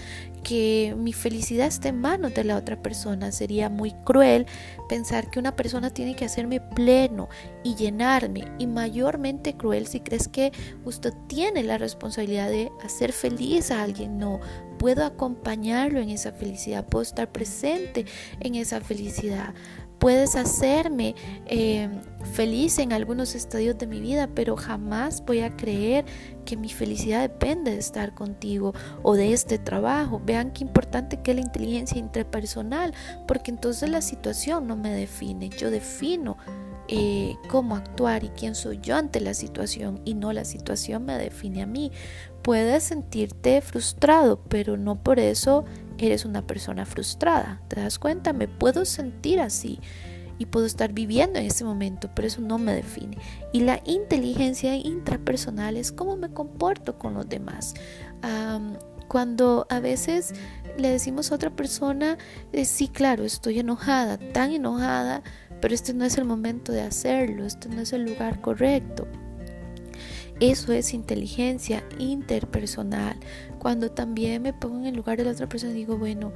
que 0.45 0.93
mi 0.95 1.12
felicidad 1.12 1.65
esté 1.65 1.88
en 1.88 1.99
manos 1.99 2.36
de 2.36 2.43
la 2.43 2.55
otra 2.55 2.79
persona. 2.79 3.31
Sería 3.31 3.67
muy 3.67 3.93
cruel 4.03 4.45
pensar 4.88 5.31
que 5.31 5.39
una 5.39 5.55
persona 5.55 5.89
tiene 5.89 6.15
que 6.15 6.23
hacerme 6.23 6.62
pleno 6.62 7.29
y 7.63 7.73
llenarme 7.73 8.45
y 8.60 8.67
mayormente 8.67 9.58
cruel 9.58 9.88
si 9.88 10.01
crees 10.01 10.27
que 10.27 10.51
usted 10.86 11.13
tiene 11.27 11.63
la 11.63 11.79
responsabilidad 11.79 12.49
de 12.49 12.71
hacer 12.84 13.12
feliz 13.12 13.71
a 13.71 13.81
alguien. 13.81 14.19
No, 14.19 14.39
puedo 14.77 15.03
acompañarlo 15.03 15.99
en 15.99 16.12
esa 16.12 16.31
felicidad, 16.31 16.86
puedo 16.86 17.01
estar 17.01 17.31
presente 17.31 18.05
en 18.39 18.53
esa 18.53 18.81
felicidad 18.81 19.55
puedes 20.05 20.35
hacerme 20.35 21.15
eh, 21.47 21.89
feliz 22.33 22.77
en 22.77 22.93
algunos 22.93 23.33
estadios 23.33 23.75
de 23.79 23.87
mi 23.87 23.99
vida, 23.99 24.29
pero 24.35 24.55
jamás 24.55 25.25
voy 25.25 25.39
a 25.39 25.57
creer 25.57 26.05
que 26.45 26.57
mi 26.57 26.69
felicidad 26.69 27.21
depende 27.21 27.71
de 27.71 27.79
estar 27.79 28.13
contigo 28.13 28.75
o 29.01 29.15
de 29.15 29.33
este 29.33 29.57
trabajo. 29.57 30.21
Vean 30.23 30.51
qué 30.51 30.63
importante 30.63 31.23
que 31.23 31.31
es 31.31 31.37
la 31.37 31.41
inteligencia 31.41 31.97
interpersonal, 31.97 32.93
porque 33.27 33.49
entonces 33.49 33.89
la 33.89 34.01
situación 34.01 34.67
no 34.67 34.75
me 34.75 34.91
define, 34.91 35.49
yo 35.49 35.71
defino. 35.71 36.37
Eh, 36.87 37.35
cómo 37.49 37.75
actuar 37.75 38.23
y 38.23 38.29
quién 38.29 38.53
soy 38.53 38.77
yo 38.79 38.95
ante 38.95 39.19
la 39.19 39.33
situación 39.33 40.01
y 40.05 40.13
no 40.13 40.33
la 40.33 40.45
situación 40.45 41.03
me 41.03 41.17
define 41.17 41.63
a 41.63 41.65
mí. 41.65 41.91
Puedes 42.43 42.83
sentirte 42.83 43.59
frustrado, 43.61 44.39
pero 44.49 44.77
no 44.77 45.01
por 45.01 45.17
eso 45.17 45.65
eres 45.97 46.25
una 46.25 46.45
persona 46.45 46.86
frustrada. 46.86 47.62
¿Te 47.67 47.79
das 47.79 47.99
cuenta? 47.99 48.34
Me 48.34 48.47
puedo 48.47 48.86
sentir 48.86 49.39
así 49.39 49.79
y 50.38 50.47
puedo 50.47 50.65
estar 50.65 50.93
viviendo 50.93 51.39
en 51.39 51.45
ese 51.45 51.63
momento, 51.63 52.10
pero 52.13 52.27
eso 52.27 52.41
no 52.41 52.58
me 52.58 52.73
define. 52.73 53.17
Y 53.53 53.62
la 53.62 53.81
inteligencia 53.86 54.75
intrapersonal 54.75 55.77
es 55.77 55.91
cómo 55.91 56.17
me 56.17 56.29
comporto 56.29 56.97
con 56.97 57.13
los 57.13 57.27
demás. 57.27 57.73
cuando 59.08 59.67
a 59.69 59.79
veces 59.79 60.34
le 60.77 60.89
decimos 60.89 61.31
a 61.31 61.36
otra 61.36 61.51
persona, 61.51 62.17
eh, 62.51 62.65
sí, 62.65 62.88
claro, 62.88 63.23
estoy 63.23 63.60
enojada, 63.60 64.17
tan 64.17 64.51
enojada, 64.51 65.21
pero 65.62 65.73
este 65.73 65.93
no 65.93 66.05
es 66.05 66.17
el 66.17 66.25
momento 66.25 66.71
de 66.71 66.81
hacerlo, 66.81 67.45
este 67.45 67.69
no 67.69 67.81
es 67.81 67.93
el 67.93 68.03
lugar 68.03 68.41
correcto. 68.41 69.08
Eso 70.39 70.73
es 70.73 70.93
inteligencia 70.93 71.84
interpersonal. 71.97 73.17
Cuando 73.65 73.89
también 73.89 74.43
me 74.43 74.54
pongo 74.54 74.78
en 74.78 74.86
el 74.86 74.95
lugar 74.95 75.17
de 75.17 75.23
la 75.23 75.32
otra 75.32 75.49
persona 75.49 75.71
y 75.71 75.78
digo, 75.78 75.97
bueno, 75.97 76.32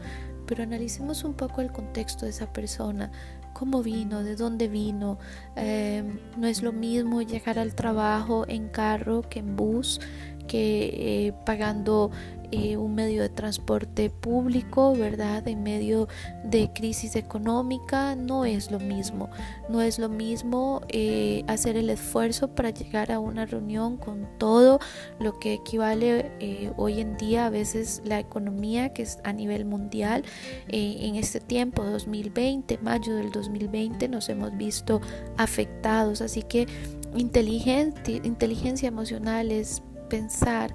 pero 0.48 0.64
analicemos 0.64 1.24
un 1.24 1.36
poco 1.36 1.62
el 1.62 1.72
contexto 1.72 2.26
de 2.26 2.32
esa 2.32 2.52
persona, 2.52 3.12
cómo 3.54 3.84
vino, 3.84 4.24
de 4.24 4.36
dónde 4.36 4.68
vino. 4.68 5.20
Em, 5.56 6.18
no 6.38 6.48
es 6.48 6.64
lo 6.64 6.72
mismo 6.72 7.22
llegar 7.22 7.60
al 7.60 7.76
trabajo 7.76 8.46
en 8.48 8.68
carro 8.68 9.22
que 9.22 9.38
en 9.38 9.56
bus, 9.56 10.02
que 10.48 11.28
eh, 11.28 11.34
pagando 11.46 12.10
eh, 12.52 12.78
un 12.78 12.96
medio 12.96 13.22
de 13.22 13.30
transporte 13.30 14.10
público, 14.10 14.96
¿verdad? 14.96 15.48
En 15.48 15.62
medio 15.64 16.08
de 16.44 16.72
crisis 16.74 17.16
económica, 17.16 18.16
no 18.16 18.46
es 18.46 18.72
lo 18.72 18.80
mismo. 18.80 19.30
No 19.70 19.82
es 19.82 20.00
lo 20.00 20.10
mismo 20.10 20.82
eh, 20.90 21.44
hacer 21.48 21.78
el 21.78 21.90
esfuerzo 21.90 22.56
para 22.56 22.72
llegar 22.72 23.12
a 23.12 23.20
una 23.20 23.46
reunión 23.46 23.98
con 23.98 24.28
todo 24.40 24.80
lo 25.20 25.38
que 25.40 25.54
equivale 25.54 26.32
eh, 26.40 26.72
hoy 26.78 27.02
en 27.02 27.18
día 27.18 27.46
a 27.46 27.50
veces 27.50 28.02
la 28.04 28.20
economía 28.20 28.94
que 28.94 29.04
es 29.04 29.20
a 29.24 29.34
nivel 29.34 29.66
mundial. 29.66 30.24
en 30.70 31.16
este 31.16 31.40
tiempo, 31.40 31.84
2020, 31.84 32.80
mayo 32.80 33.16
del 33.16 33.32
2020, 33.32 34.08
nos 34.10 34.28
hemos 34.30 34.56
visto 34.58 35.02
afectados. 35.38 36.22
Así 36.22 36.42
que 36.44 36.68
inteligencia 37.16 38.88
emocional 38.88 39.52
es 39.52 39.84
pensar 40.10 40.74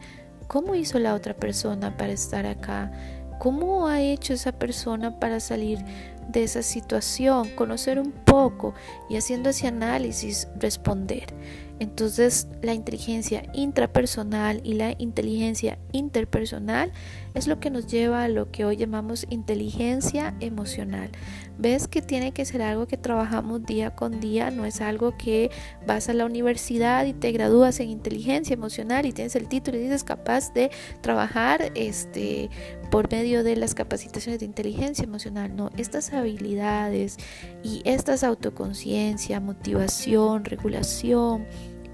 ¿Cómo 0.55 0.77
hizo 0.77 1.01
la 1.01 1.15
otra 1.15 1.35
persona 1.35 1.97
para 1.97 2.13
estar 2.13 2.47
acá? 2.47 2.93
¿Cómo 3.41 3.89
ha 3.89 4.01
hecho 4.01 4.35
esa 4.35 4.53
persona 4.53 5.19
para 5.19 5.41
salir 5.41 5.81
de 6.29 6.45
esa 6.45 6.63
situación? 6.63 7.49
Conocer 7.57 7.99
un 7.99 8.13
poco 8.13 8.73
y 9.11 9.17
haciendo 9.17 9.51
ese 9.51 9.67
análisis 9.67 10.47
responder. 10.55 11.35
Entonces 11.81 12.49
la 12.63 12.75
inteligencia 12.75 13.43
intrapersonal 13.53 14.61
y 14.65 14.75
la 14.75 14.95
inteligencia 14.99 15.79
interpersonal 15.93 16.93
es 17.35 17.49
lo 17.49 17.59
que 17.59 17.71
nos 17.71 17.89
lleva 17.89 18.23
a 18.23 18.29
lo 18.29 18.51
que 18.51 18.65
hoy 18.65 18.77
llamamos 18.77 19.27
inteligencia 19.29 20.35
emocional. 20.41 21.11
Ves 21.59 21.89
que 21.89 22.01
tiene 22.01 22.33
que 22.33 22.45
ser 22.45 22.63
algo 22.63 22.87
que 22.87 22.97
trabajamos 22.97 23.65
día 23.65 23.95
con 23.95 24.21
día, 24.21 24.51
no 24.51 24.65
es 24.65 24.81
algo 24.81 25.17
que 25.17 25.51
vas 25.87 26.09
a 26.09 26.15
la 26.15 26.27
universidad 26.27 27.07
y 27.07 27.13
te 27.13 27.33
gradúas 27.33 27.81
en 27.81 27.91
inteligencia 27.91 28.55
emocional 28.55 29.07
y 29.07 29.13
tienes 29.13 29.35
el 29.37 29.49
título 29.49 29.77
y 29.77 29.83
dices 29.83 30.05
capaz 30.05 30.53
de 30.53 30.71
trabajar 31.01 31.73
este 31.75 32.51
por 32.91 33.11
medio 33.11 33.43
de 33.43 33.57
las 33.57 33.75
capacitaciones 33.75 34.39
de 34.39 34.47
inteligencia 34.47 35.03
emocional. 35.05 35.57
No, 35.57 35.71
estas 35.77 36.13
habilidades 36.13 37.17
y 37.65 37.83
estas 37.85 38.23
autoconciencia, 38.23 39.41
motivación, 39.41 40.45
regulación, 40.45 41.47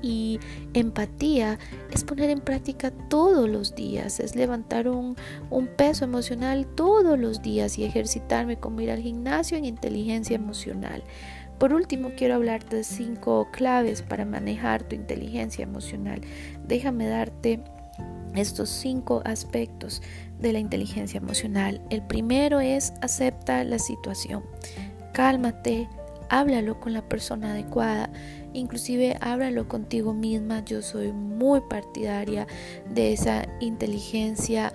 y 0.03 0.41
empatía 0.75 1.59
es 1.93 2.05
poner 2.05 2.31
en 2.31 2.41
práctica 2.41 2.91
todos 2.91 3.49
los 3.49 3.75
días, 3.75 4.21
es 4.21 4.37
levantar 4.37 4.89
un, 4.89 5.17
peso 5.77 6.05
emocional 6.05 6.67
todos 6.75 7.19
los 7.19 7.43
días 7.43 7.79
y 7.79 7.85
ejercitarme 7.85 8.59
como 8.59 8.81
ir 8.81 8.91
al 8.91 9.01
gimnasio 9.01 9.57
en 9.57 9.65
inteligencia 9.65 10.37
emocional. 10.37 11.03
Por 11.59 11.75
último, 11.75 12.13
quiero 12.17 12.37
hablarte 12.37 12.77
de 12.77 12.85
cinco 12.85 13.49
claves 13.53 14.03
para 14.03 14.25
manejar 14.25 14.83
tu 14.83 14.97
inteligencia 14.97 15.63
emocional. 15.63 16.23
Déjame 16.67 17.07
darte 17.07 17.61
estos 18.35 18.71
cinco 18.71 19.23
aspectos 19.25 20.03
de 20.39 20.53
la 20.53 20.59
inteligencia 20.59 21.19
emocional. 21.19 21.83
El 21.91 22.03
primero 22.03 22.61
es 22.61 22.93
acepta 23.03 23.65
la 23.65 23.79
situación. 23.79 24.43
Cálmate, 25.13 25.89
háblalo 26.31 26.81
con 26.81 26.95
la 26.95 27.03
persona 27.03 27.53
adecuada, 27.53 28.11
inclusive 28.55 29.17
háblalo 29.21 29.69
contigo 29.69 30.15
misma. 30.15 30.65
Yo 30.65 30.81
soy 30.81 31.13
muy 31.13 31.61
partidaria 31.69 32.47
de 32.89 33.13
esa 33.13 33.47
inteligencia 33.61 34.73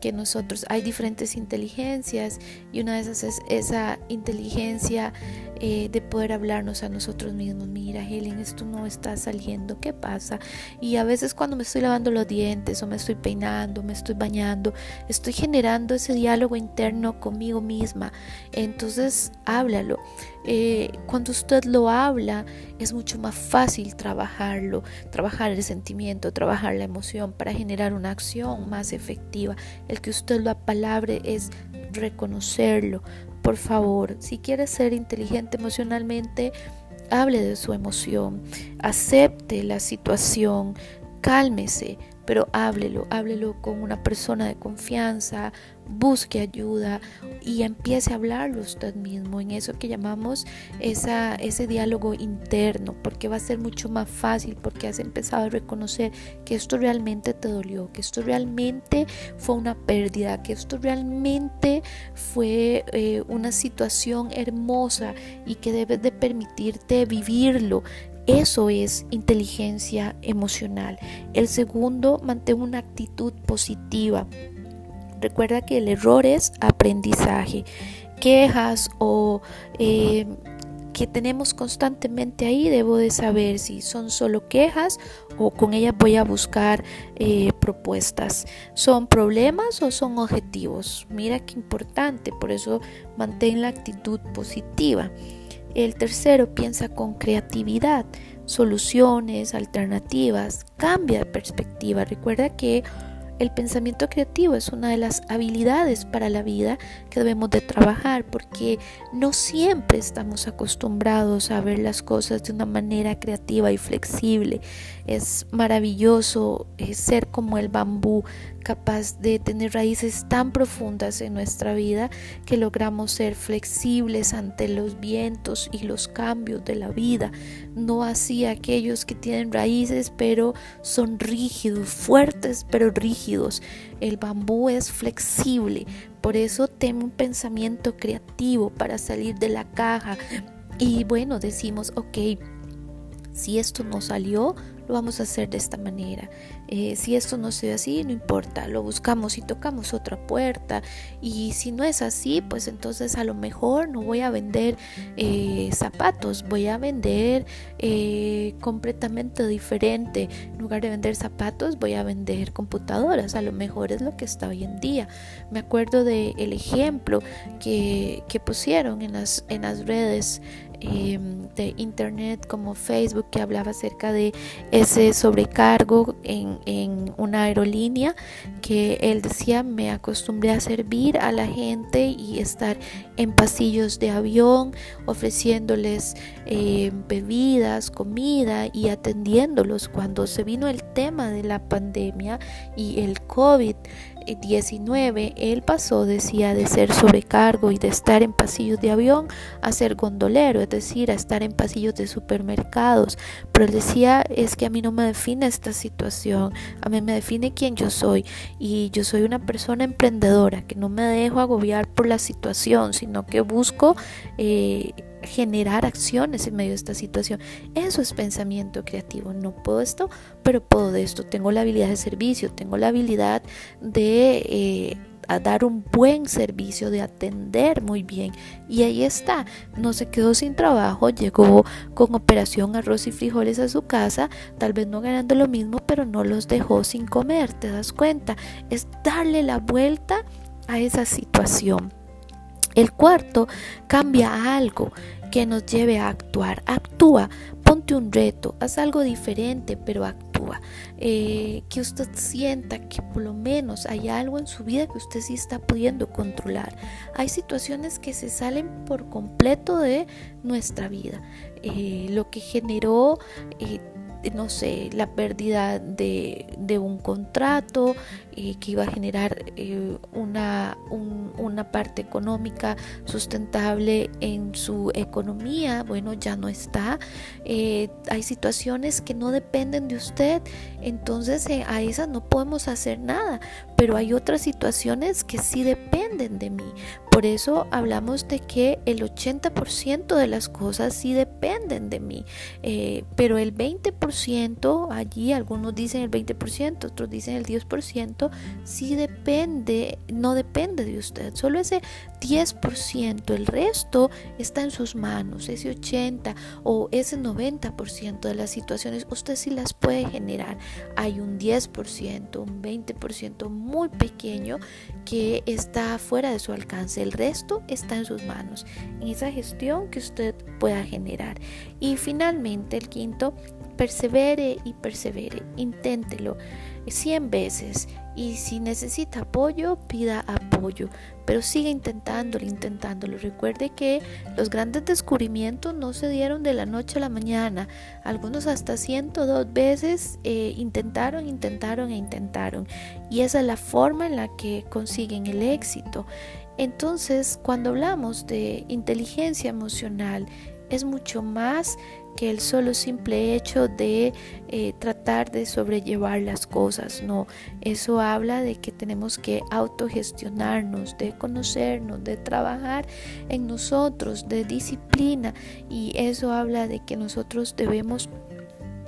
que 0.00 0.12
nosotros, 0.12 0.64
hay 0.70 0.80
diferentes 0.80 1.36
inteligencias 1.36 2.38
y 2.72 2.80
una 2.80 2.94
de 2.94 3.00
esas 3.00 3.22
es 3.22 3.40
esa 3.50 3.98
inteligencia 4.08 5.12
eh, 5.60 5.88
de 5.90 6.00
poder 6.00 6.32
hablarnos 6.32 6.82
a 6.82 6.88
nosotros 6.88 7.34
mismos. 7.34 7.68
Mira, 7.68 8.02
Helen, 8.02 8.38
esto 8.38 8.64
no 8.64 8.86
está 8.86 9.16
saliendo, 9.16 9.78
¿qué 9.78 9.92
pasa? 9.92 10.38
Y 10.80 10.96
a 10.96 11.04
veces 11.04 11.34
cuando 11.34 11.56
me 11.56 11.62
estoy 11.62 11.82
lavando 11.82 12.10
los 12.10 12.26
dientes 12.26 12.82
o 12.82 12.86
me 12.86 12.96
estoy 12.96 13.14
peinando, 13.14 13.82
me 13.82 13.92
estoy 13.92 14.14
bañando, 14.14 14.72
estoy 15.08 15.32
generando 15.32 15.94
ese 15.94 16.14
diálogo 16.14 16.56
interno 16.56 17.20
conmigo 17.20 17.60
misma. 17.60 18.12
Entonces, 18.52 19.32
háblalo. 19.44 19.98
Eh, 20.46 20.90
cuando 21.06 21.32
usted 21.32 21.64
lo 21.64 21.90
habla, 21.90 22.46
es 22.78 22.94
mucho 22.94 23.18
más 23.18 23.34
fácil 23.34 23.94
trabajarlo, 23.96 24.82
trabajar 25.10 25.50
el 25.50 25.62
sentimiento, 25.62 26.32
trabajar 26.32 26.74
la 26.76 26.84
emoción 26.84 27.32
para 27.32 27.52
generar 27.52 27.92
una 27.92 28.10
acción 28.10 28.70
más 28.70 28.92
efectiva. 28.92 29.56
El 29.88 30.00
que 30.00 30.10
usted 30.10 30.40
lo 30.40 30.50
apalabre 30.50 31.20
es 31.24 31.50
reconocerlo, 31.92 33.02
por 33.42 33.56
favor, 33.56 34.16
si 34.18 34.38
quiere 34.38 34.66
ser 34.66 34.92
inteligente 34.92 35.56
emocionalmente, 35.56 36.52
hable 37.10 37.42
de 37.42 37.56
su 37.56 37.72
emoción, 37.72 38.42
acepte 38.80 39.62
la 39.62 39.80
situación, 39.80 40.74
cálmese, 41.20 41.98
pero 42.30 42.46
háblelo, 42.52 43.08
háblelo 43.10 43.60
con 43.60 43.82
una 43.82 44.04
persona 44.04 44.46
de 44.46 44.54
confianza, 44.54 45.52
busque 45.88 46.38
ayuda 46.38 47.00
y 47.42 47.62
empiece 47.64 48.12
a 48.12 48.14
hablarlo 48.14 48.60
usted 48.60 48.94
mismo 48.94 49.40
en 49.40 49.50
eso 49.50 49.76
que 49.76 49.88
llamamos 49.88 50.46
esa, 50.78 51.34
ese 51.34 51.66
diálogo 51.66 52.14
interno, 52.14 52.94
porque 53.02 53.26
va 53.26 53.34
a 53.34 53.40
ser 53.40 53.58
mucho 53.58 53.88
más 53.88 54.08
fácil 54.08 54.56
porque 54.56 54.86
has 54.86 55.00
empezado 55.00 55.46
a 55.46 55.48
reconocer 55.48 56.12
que 56.44 56.54
esto 56.54 56.78
realmente 56.78 57.34
te 57.34 57.48
dolió, 57.48 57.90
que 57.92 58.00
esto 58.00 58.22
realmente 58.22 59.08
fue 59.36 59.56
una 59.56 59.74
pérdida, 59.74 60.40
que 60.40 60.52
esto 60.52 60.78
realmente 60.78 61.82
fue 62.14 62.84
eh, 62.92 63.24
una 63.26 63.50
situación 63.50 64.28
hermosa 64.30 65.14
y 65.46 65.56
que 65.56 65.72
debes 65.72 66.00
de 66.00 66.12
permitirte 66.12 67.06
vivirlo. 67.06 67.82
Eso 68.38 68.70
es 68.70 69.06
inteligencia 69.10 70.14
emocional. 70.22 70.98
El 71.32 71.48
segundo, 71.48 72.20
mantén 72.22 72.60
una 72.60 72.78
actitud 72.78 73.32
positiva. 73.46 74.26
Recuerda 75.20 75.62
que 75.62 75.78
el 75.78 75.88
error 75.88 76.24
es 76.24 76.52
aprendizaje. 76.60 77.64
Quejas 78.20 78.88
o 78.98 79.42
eh, 79.78 80.26
que 80.92 81.06
tenemos 81.06 81.54
constantemente 81.54 82.46
ahí, 82.46 82.68
debo 82.68 82.98
de 82.98 83.10
saber 83.10 83.58
si 83.58 83.80
son 83.80 84.10
solo 84.10 84.48
quejas 84.48 84.98
o 85.36 85.50
con 85.50 85.74
ellas 85.74 85.94
voy 85.98 86.16
a 86.16 86.24
buscar 86.24 86.84
eh, 87.16 87.52
propuestas. 87.58 88.46
¿Son 88.74 89.06
problemas 89.06 89.82
o 89.82 89.90
son 89.90 90.18
objetivos? 90.18 91.06
Mira 91.10 91.40
qué 91.40 91.54
importante, 91.54 92.32
por 92.38 92.52
eso 92.52 92.80
mantén 93.16 93.62
la 93.62 93.68
actitud 93.68 94.20
positiva. 94.34 95.10
El 95.74 95.94
tercero, 95.94 96.54
piensa 96.54 96.88
con 96.88 97.14
creatividad, 97.14 98.04
soluciones, 98.44 99.54
alternativas, 99.54 100.66
cambia 100.76 101.20
de 101.20 101.26
perspectiva. 101.26 102.04
Recuerda 102.04 102.56
que 102.56 102.82
el 103.40 103.50
pensamiento 103.50 104.10
creativo 104.10 104.54
es 104.54 104.68
una 104.68 104.90
de 104.90 104.98
las 104.98 105.22
habilidades 105.30 106.04
para 106.04 106.28
la 106.28 106.42
vida 106.42 106.78
que 107.08 107.20
debemos 107.20 107.48
de 107.48 107.62
trabajar 107.62 108.26
porque 108.26 108.78
no 109.14 109.32
siempre 109.32 109.96
estamos 109.96 110.46
acostumbrados 110.46 111.50
a 111.50 111.62
ver 111.62 111.78
las 111.78 112.02
cosas 112.02 112.42
de 112.42 112.52
una 112.52 112.66
manera 112.66 113.18
creativa 113.18 113.72
y 113.72 113.78
flexible. 113.78 114.60
Es 115.06 115.46
maravilloso 115.52 116.66
eh, 116.76 116.92
ser 116.92 117.28
como 117.28 117.56
el 117.56 117.68
bambú, 117.68 118.24
capaz 118.60 119.20
de 119.20 119.38
tener 119.38 119.72
raíces 119.72 120.26
tan 120.28 120.52
profundas 120.52 121.20
en 121.20 121.34
nuestra 121.34 121.74
vida 121.74 122.10
que 122.46 122.56
logramos 122.56 123.12
ser 123.12 123.34
flexibles 123.34 124.32
ante 124.32 124.68
los 124.68 125.00
vientos 125.00 125.68
y 125.72 125.84
los 125.84 126.08
cambios 126.08 126.64
de 126.64 126.76
la 126.76 126.88
vida. 126.88 127.32
No 127.74 128.04
así 128.04 128.44
aquellos 128.44 129.04
que 129.04 129.14
tienen 129.14 129.52
raíces 129.52 130.12
pero 130.16 130.54
son 130.82 131.18
rígidos, 131.18 131.88
fuertes 131.88 132.66
pero 132.70 132.90
rígidos. 132.90 133.62
El 134.00 134.16
bambú 134.16 134.68
es 134.68 134.90
flexible, 134.90 135.86
por 136.20 136.36
eso 136.36 136.68
tengo 136.68 137.04
un 137.04 137.10
pensamiento 137.10 137.96
creativo 137.96 138.70
para 138.70 138.98
salir 138.98 139.36
de 139.38 139.48
la 139.48 139.64
caja. 139.64 140.16
Y 140.78 141.04
bueno, 141.04 141.38
decimos, 141.38 141.92
ok, 141.94 142.38
si 143.32 143.58
esto 143.58 143.84
no 143.84 144.00
salió, 144.00 144.54
lo 144.88 144.94
vamos 144.94 145.20
a 145.20 145.22
hacer 145.22 145.48
de 145.48 145.56
esta 145.56 145.76
manera. 145.76 146.28
Eh, 146.72 146.94
si 146.94 147.16
esto 147.16 147.36
no 147.36 147.50
se 147.50 147.66
ve 147.66 147.72
así, 147.74 148.04
no 148.04 148.12
importa, 148.12 148.68
lo 148.68 148.82
buscamos 148.82 149.38
y 149.38 149.42
tocamos 149.42 149.92
otra 149.92 150.16
puerta. 150.16 150.82
Y 151.20 151.52
si 151.52 151.72
no 151.72 151.82
es 151.82 152.00
así, 152.00 152.40
pues 152.40 152.68
entonces 152.68 153.16
a 153.16 153.24
lo 153.24 153.34
mejor 153.34 153.88
no 153.88 154.02
voy 154.02 154.20
a 154.20 154.30
vender 154.30 154.76
eh, 155.16 155.70
zapatos, 155.72 156.44
voy 156.48 156.68
a 156.68 156.78
vender 156.78 157.44
eh, 157.78 158.54
completamente 158.60 159.46
diferente. 159.48 160.28
En 160.44 160.58
lugar 160.58 160.80
de 160.80 160.90
vender 160.90 161.16
zapatos, 161.16 161.76
voy 161.76 161.94
a 161.94 162.04
vender 162.04 162.52
computadoras. 162.52 163.34
A 163.34 163.42
lo 163.42 163.50
mejor 163.50 163.90
es 163.90 164.00
lo 164.00 164.16
que 164.16 164.24
está 164.24 164.46
hoy 164.46 164.62
en 164.62 164.78
día. 164.78 165.08
Me 165.50 165.58
acuerdo 165.58 166.04
del 166.04 166.34
el 166.38 166.52
ejemplo 166.52 167.20
que, 167.58 168.22
que 168.28 168.38
pusieron 168.38 169.02
en 169.02 169.12
las, 169.12 169.44
en 169.48 169.62
las 169.62 169.86
redes 169.86 170.40
Em, 170.82 171.40
de 171.56 171.74
internet 171.76 172.46
como 172.46 172.74
Facebook 172.74 173.26
que 173.30 173.42
hablaba 173.42 173.72
acerca 173.72 174.12
de 174.12 174.32
ese 174.70 175.12
sobrecargo 175.12 176.14
en, 176.22 176.58
en, 176.64 177.12
una 177.18 177.42
aerolínea 177.42 178.14
que 178.62 178.94
él 179.02 179.20
decía 179.20 179.62
me 179.62 179.90
acostumbré 179.90 180.52
a 180.52 180.60
servir 180.60 181.18
a 181.18 181.32
la 181.32 181.46
gente 181.46 182.06
y 182.06 182.38
estar 182.38 182.78
en 183.18 183.32
pasillos 183.32 183.98
de 183.98 184.10
avión 184.10 184.72
ofreciéndoles 185.04 186.14
em, 186.46 187.06
bebidas, 187.06 187.90
comida 187.90 188.68
y 188.72 188.88
atendiéndolos 188.88 189.88
cuando 189.88 190.26
se 190.26 190.44
vino 190.44 190.66
el 190.66 190.82
tema 190.82 191.28
de 191.28 191.42
la 191.42 191.68
pandemia 191.68 192.38
y 192.74 193.00
el 193.00 193.20
COVID 193.20 193.76
19, 194.40 195.34
él 195.36 195.62
pasó, 195.62 196.06
decía, 196.06 196.54
de 196.54 196.66
ser 196.66 196.92
sobrecargo 196.92 197.70
y 197.72 197.78
de 197.78 197.88
estar 197.88 198.22
en 198.22 198.32
pasillos 198.32 198.80
de 198.80 198.90
avión 198.90 199.28
a 199.62 199.72
ser 199.72 199.94
gondolero, 199.94 200.60
es 200.60 200.68
decir, 200.68 201.10
a 201.10 201.14
estar 201.14 201.42
en 201.42 201.52
pasillos 201.52 201.94
de 201.94 202.06
supermercados. 202.06 203.18
Pero 203.52 203.66
él 203.66 203.72
decía, 203.72 204.22
es 204.22 204.56
que 204.56 204.66
a 204.66 204.70
mí 204.70 204.82
no 204.82 204.92
me 204.92 205.04
define 205.04 205.46
esta 205.46 205.72
situación, 205.72 206.52
a 206.80 206.88
mí 206.88 207.00
me 207.00 207.12
define 207.12 207.52
quién 207.52 207.76
yo 207.76 207.90
soy. 207.90 208.24
Y 208.58 208.90
yo 208.90 209.04
soy 209.04 209.22
una 209.22 209.44
persona 209.44 209.84
emprendedora, 209.84 210.62
que 210.62 210.74
no 210.74 210.88
me 210.88 211.02
dejo 211.02 211.40
agobiar 211.40 211.88
por 211.88 212.06
la 212.06 212.18
situación, 212.18 212.94
sino 212.94 213.26
que 213.26 213.40
busco... 213.40 213.96
Eh, 214.38 214.92
generar 215.22 215.86
acciones 215.86 216.46
en 216.46 216.56
medio 216.56 216.70
de 216.70 216.76
esta 216.76 216.94
situación. 216.94 217.40
Eso 217.74 218.02
es 218.02 218.12
pensamiento 218.12 218.84
creativo. 218.84 219.32
No 219.32 219.52
puedo 219.52 219.80
esto, 219.80 220.10
pero 220.42 220.62
puedo 220.62 220.92
de 220.92 221.02
esto. 221.02 221.24
Tengo 221.24 221.52
la 221.52 221.62
habilidad 221.62 221.88
de 221.88 221.96
servicio, 221.96 222.50
tengo 222.52 222.76
la 222.76 222.88
habilidad 222.88 223.42
de 223.80 224.42
eh, 224.48 224.96
dar 225.38 225.64
un 225.64 225.84
buen 225.92 226.26
servicio, 226.28 226.90
de 226.90 227.02
atender 227.02 227.82
muy 227.82 228.02
bien. 228.02 228.32
Y 228.68 228.82
ahí 228.82 229.04
está, 229.04 229.46
no 229.76 229.92
se 229.92 230.08
quedó 230.08 230.34
sin 230.34 230.56
trabajo, 230.56 231.10
llegó 231.10 231.64
con 231.94 232.14
operación 232.14 232.74
arroz 232.74 233.06
y 233.06 233.12
frijoles 233.12 233.58
a 233.60 233.68
su 233.68 233.82
casa, 233.82 234.28
tal 234.58 234.72
vez 234.72 234.88
no 234.88 235.00
ganando 235.00 235.34
lo 235.34 235.46
mismo, 235.46 235.78
pero 235.86 236.04
no 236.04 236.24
los 236.24 236.48
dejó 236.48 236.82
sin 236.82 237.06
comer, 237.06 237.52
¿te 237.52 237.70
das 237.70 237.92
cuenta? 237.92 238.36
Es 238.70 238.88
darle 239.04 239.42
la 239.42 239.58
vuelta 239.58 240.24
a 240.66 240.80
esa 240.80 241.04
situación. 241.04 241.99
El 242.80 242.92
cuarto, 242.92 243.46
cambia 243.88 244.56
algo 244.56 244.90
que 245.30 245.44
nos 245.44 245.66
lleve 245.66 245.98
a 245.98 246.08
actuar. 246.08 246.62
Actúa, 246.64 247.28
ponte 247.62 247.94
un 247.94 248.10
reto, 248.10 248.54
haz 248.58 248.78
algo 248.78 249.02
diferente, 249.02 249.76
pero 249.76 250.06
actúa. 250.06 250.62
Eh, 250.96 251.62
que 251.68 251.82
usted 251.82 252.08
sienta 252.14 252.78
que 252.88 253.02
por 253.02 253.22
lo 253.22 253.34
menos 253.34 253.84
hay 253.84 254.08
algo 254.08 254.38
en 254.38 254.46
su 254.46 254.64
vida 254.64 254.86
que 254.86 254.96
usted 254.96 255.20
sí 255.20 255.34
está 255.34 255.58
pudiendo 255.58 256.08
controlar. 256.08 256.74
Hay 257.14 257.28
situaciones 257.28 257.98
que 257.98 258.14
se 258.14 258.30
salen 258.30 258.86
por 258.86 259.10
completo 259.10 259.76
de 259.76 260.06
nuestra 260.42 260.88
vida. 260.88 261.20
Eh, 261.62 262.06
lo 262.08 262.30
que 262.30 262.40
generó 262.40 263.18
eh, 263.58 263.78
no 264.34 264.48
sé, 264.48 264.90
la 264.92 265.14
pérdida 265.14 265.78
de, 265.78 266.78
un 266.78 266.98
contrato 266.98 267.96
eh, 268.42 268.54
que 268.58 268.70
iba 268.70 268.84
a 268.84 268.86
generar 268.86 269.44
eh, 269.56 269.98
una, 270.14 270.78
una 270.90 271.70
parte 271.70 272.00
económica 272.00 272.74
sustentable 273.04 274.08
en 274.20 274.54
su 274.54 274.90
economía, 274.94 275.82
bueno, 275.82 276.14
ya 276.14 276.36
no 276.36 276.48
está. 276.48 276.98
Eh, 277.44 277.90
hay 278.08 278.22
situaciones 278.22 279.02
que 279.02 279.12
no 279.12 279.30
dependen 279.30 279.88
de 279.88 279.96
usted, 279.96 280.40
entonces 280.80 281.46
a 281.66 281.82
esas 281.82 282.08
no 282.08 282.24
podemos 282.30 282.66
hacer 282.68 282.98
nada, 282.98 283.40
pero 283.76 283.94
hay 283.94 284.14
otras 284.14 284.40
situaciones 284.40 285.22
que 285.22 285.36
sí 285.36 285.62
dependen 285.62 286.38
de 286.38 286.48
mí. 286.48 286.72
Por 287.10 287.26
eso 287.26 287.66
hablamos 287.70 288.26
de 288.26 288.38
que 288.38 288.78
el 288.86 289.02
80% 289.02 290.14
de 290.16 290.26
las 290.28 290.48
cosas 290.48 290.94
sí 290.94 291.12
dependen 291.12 291.90
de 291.90 292.00
mí, 292.00 292.24
pero 293.16 293.36
el 293.36 293.54
20%, 293.54 294.88
allí 294.92 295.32
algunos 295.34 295.74
dicen 295.74 296.02
el 296.02 296.10
20%, 296.10 296.86
otros 296.86 297.10
dicen 297.10 297.36
el 297.36 297.44
10%, 297.44 298.29
sí 298.64 298.94
depende, 298.94 299.98
no 300.12 300.34
depende 300.34 300.84
de 300.84 300.98
usted, 300.98 301.34
solo 301.34 301.58
ese 301.58 301.82
10%, 302.20 303.34
el 303.34 303.46
resto 303.46 304.10
está 304.38 304.62
en 304.62 304.70
sus 304.70 304.94
manos, 304.94 305.48
ese 305.48 305.70
80 305.70 306.34
o 306.62 306.88
ese 306.92 307.18
90% 307.18 308.20
de 308.20 308.34
las 308.34 308.50
situaciones 308.50 309.06
usted 309.10 309.36
sí 309.36 309.50
las 309.50 309.72
puede 309.72 310.08
generar. 310.08 310.58
Hay 310.96 311.20
un 311.20 311.38
10%, 311.38 312.36
un 312.36 312.62
20% 312.62 313.48
muy 313.48 313.88
pequeño 313.88 314.58
que 315.04 315.42
está 315.46 315.98
fuera 315.98 316.30
de 316.30 316.38
su 316.38 316.52
alcance. 316.52 317.02
El 317.02 317.12
resto 317.12 317.62
está 317.68 317.96
en 317.96 318.04
sus 318.04 318.24
manos, 318.24 318.66
en 319.00 319.08
esa 319.08 319.30
gestión 319.30 319.88
que 319.90 319.98
usted 319.98 320.34
pueda 320.58 320.84
generar. 320.84 321.40
Y 321.80 321.96
finalmente, 321.96 322.76
el 322.76 322.88
quinto, 322.88 323.34
persevere 323.76 324.58
y 324.64 324.74
persevere, 324.74 325.42
inténtelo 325.56 326.36
100 326.86 327.30
veces 327.30 327.88
y 328.20 328.36
si 328.36 328.60
necesita 328.60 329.20
apoyo, 329.20 329.76
pida 329.88 330.26
apoyo, 330.26 330.90
pero 331.24 331.40
siga 331.40 331.70
intentándolo, 331.70 332.44
intentándolo. 332.44 333.16
Recuerde 333.16 333.70
que 333.70 334.02
los 334.36 334.50
grandes 334.50 334.84
descubrimientos 334.84 335.72
no 335.72 335.94
se 335.94 336.06
dieron 336.10 336.42
de 336.42 336.52
la 336.52 336.66
noche 336.66 336.98
a 336.98 337.00
la 337.00 337.08
mañana. 337.08 337.66
Algunos 338.04 338.46
hasta 338.46 338.76
102 338.76 339.50
veces 339.54 340.18
eh, 340.22 340.52
intentaron, 340.58 341.26
intentaron 341.26 341.92
e 341.92 341.96
intentaron. 341.96 342.68
Y 343.10 343.22
esa 343.22 343.40
es 343.40 343.46
la 343.46 343.56
forma 343.56 344.06
en 344.06 344.16
la 344.16 344.28
que 344.36 344.66
consiguen 344.68 345.26
el 345.26 345.40
éxito. 345.40 346.04
Entonces, 346.58 347.40
cuando 347.42 347.70
hablamos 347.70 348.26
de 348.26 348.66
inteligencia 348.68 349.48
emocional, 349.48 350.26
es 350.68 350.84
mucho 350.84 351.22
más 351.22 351.78
que 352.20 352.28
el 352.28 352.40
solo 352.40 352.74
simple 352.74 353.34
hecho 353.34 353.66
de 353.66 354.12
eh, 354.48 354.74
tratar 354.78 355.30
de 355.30 355.46
sobrellevar 355.46 356.20
las 356.20 356.46
cosas. 356.46 357.02
No, 357.02 357.26
eso 357.62 357.98
habla 357.98 358.42
de 358.42 358.56
que 358.56 358.72
tenemos 358.72 359.16
que 359.16 359.40
autogestionarnos, 359.50 360.98
de 360.98 361.16
conocernos, 361.16 362.04
de 362.04 362.18
trabajar 362.18 362.86
en 363.30 363.46
nosotros, 363.46 364.28
de 364.28 364.44
disciplina. 364.44 365.32
Y 365.70 365.94
eso 365.96 366.30
habla 366.30 366.68
de 366.68 366.84
que 366.84 366.98
nosotros 366.98 367.54
debemos 367.56 368.10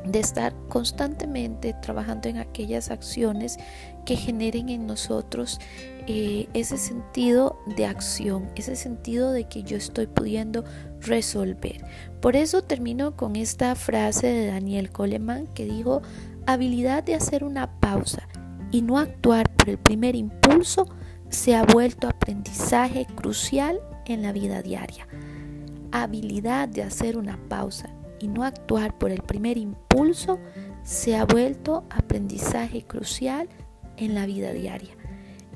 de 0.05 0.21
estar 0.21 0.55
constantemente 0.69 1.75
trabajando 1.75 2.29
en 2.29 2.39
aquellas 2.39 2.91
acciones 2.91 3.59
que 4.05 4.17
generen 4.17 4.69
en 4.69 4.87
nosotros 4.87 5.61
eh, 6.07 6.49
ese 6.55 6.77
sentido 6.79 7.59
de 7.77 7.87
acción, 7.87 8.51
ese 8.57 8.75
sentido 8.75 9.33
de 9.33 9.45
que 9.45 9.63
yo 9.63 9.77
estoy 9.77 10.07
pudiendo 10.07 10.65
resolver. 11.01 11.85
Por 12.21 12.37
eso 12.37 12.63
termino 12.63 13.17
con 13.17 13.37
esta 13.37 13.75
frase 13.75 14.27
de 14.27 14.47
Daniel 14.47 14.91
Coleman 14.91 15.47
que 15.49 15.65
dijo, 15.65 16.03
habilidad 16.47 17.05
de 17.05 17.15
hacer 17.15 17.45
una 17.45 17.79
pausa 17.81 18.29
y 18.73 18.83
no 18.83 18.99
actuar 18.99 19.55
por 19.55 19.69
el 19.69 19.79
primer 19.79 20.17
impulso 20.17 20.89
se 21.29 21.55
ha 21.55 21.63
vuelto 21.65 22.09
aprendizaje 22.09 23.07
crucial 23.15 23.81
en 24.07 24.23
la 24.23 24.33
vida 24.33 24.63
diaria. 24.63 25.07
Habilidad 25.93 26.69
de 26.69 26.83
hacer 26.83 27.17
una 27.17 27.39
pausa 27.49 27.91
y 28.23 28.29
no 28.29 28.45
actuar 28.45 28.97
por 28.97 29.11
el 29.11 29.23
primer 29.23 29.59
impulso 29.59 30.39
se 30.85 31.17
ha 31.17 31.25
vuelto 31.25 31.85
aprendizaje 31.91 32.85
crucial 32.85 33.49
en 33.97 34.15
la 34.15 34.27
vida 34.27 34.53
diaria. 34.53 34.97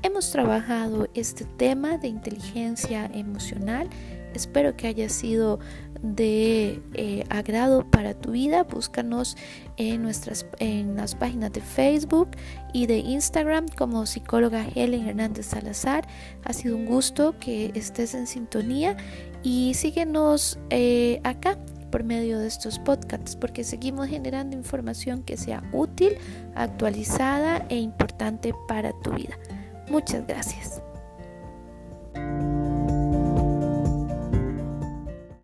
Hemos 0.03 0.31
trabajado 0.31 1.07
este 1.15 1.45
tema 1.45 1.97
de 1.97 2.07
inteligencia 2.07 3.09
emocional. 3.13 3.89
Espero 4.35 4.77
que 4.77 4.87
haya 4.87 5.09
sido 5.09 5.59
de 6.01 6.79
eh, 6.93 7.23
agrado 7.29 7.89
para 7.89 8.13
tu 8.13 8.31
vida. 8.31 8.63
Búscanos 8.63 9.35
en, 9.77 10.03
nuestras, 10.03 10.45
en 10.59 10.95
las 10.95 11.15
páginas 11.15 11.51
de 11.53 11.61
Facebook 11.61 12.29
y 12.73 12.85
de 12.85 12.99
Instagram 12.99 13.65
como 13.75 14.05
psicóloga 14.05 14.67
Helen 14.75 15.07
Hernández 15.07 15.47
Salazar. 15.47 16.07
Ha 16.43 16.53
sido 16.53 16.75
un 16.75 16.85
gusto 16.85 17.35
que 17.39 17.71
estés 17.73 18.13
en 18.13 18.27
sintonía 18.27 18.97
y 19.41 19.73
síguenos 19.73 20.59
eh, 20.69 21.19
acá 21.23 21.57
por 21.91 22.03
medio 22.03 22.39
de 22.39 22.47
estos 22.47 22.79
podcasts, 22.79 23.35
porque 23.35 23.63
seguimos 23.63 24.07
generando 24.07 24.55
información 24.55 25.23
que 25.23 25.37
sea 25.37 25.63
útil, 25.71 26.17
actualizada 26.55 27.65
e 27.69 27.77
importante 27.77 28.53
para 28.67 28.93
tu 29.01 29.11
vida. 29.11 29.37
Muchas 29.89 30.25
gracias. 30.27 30.81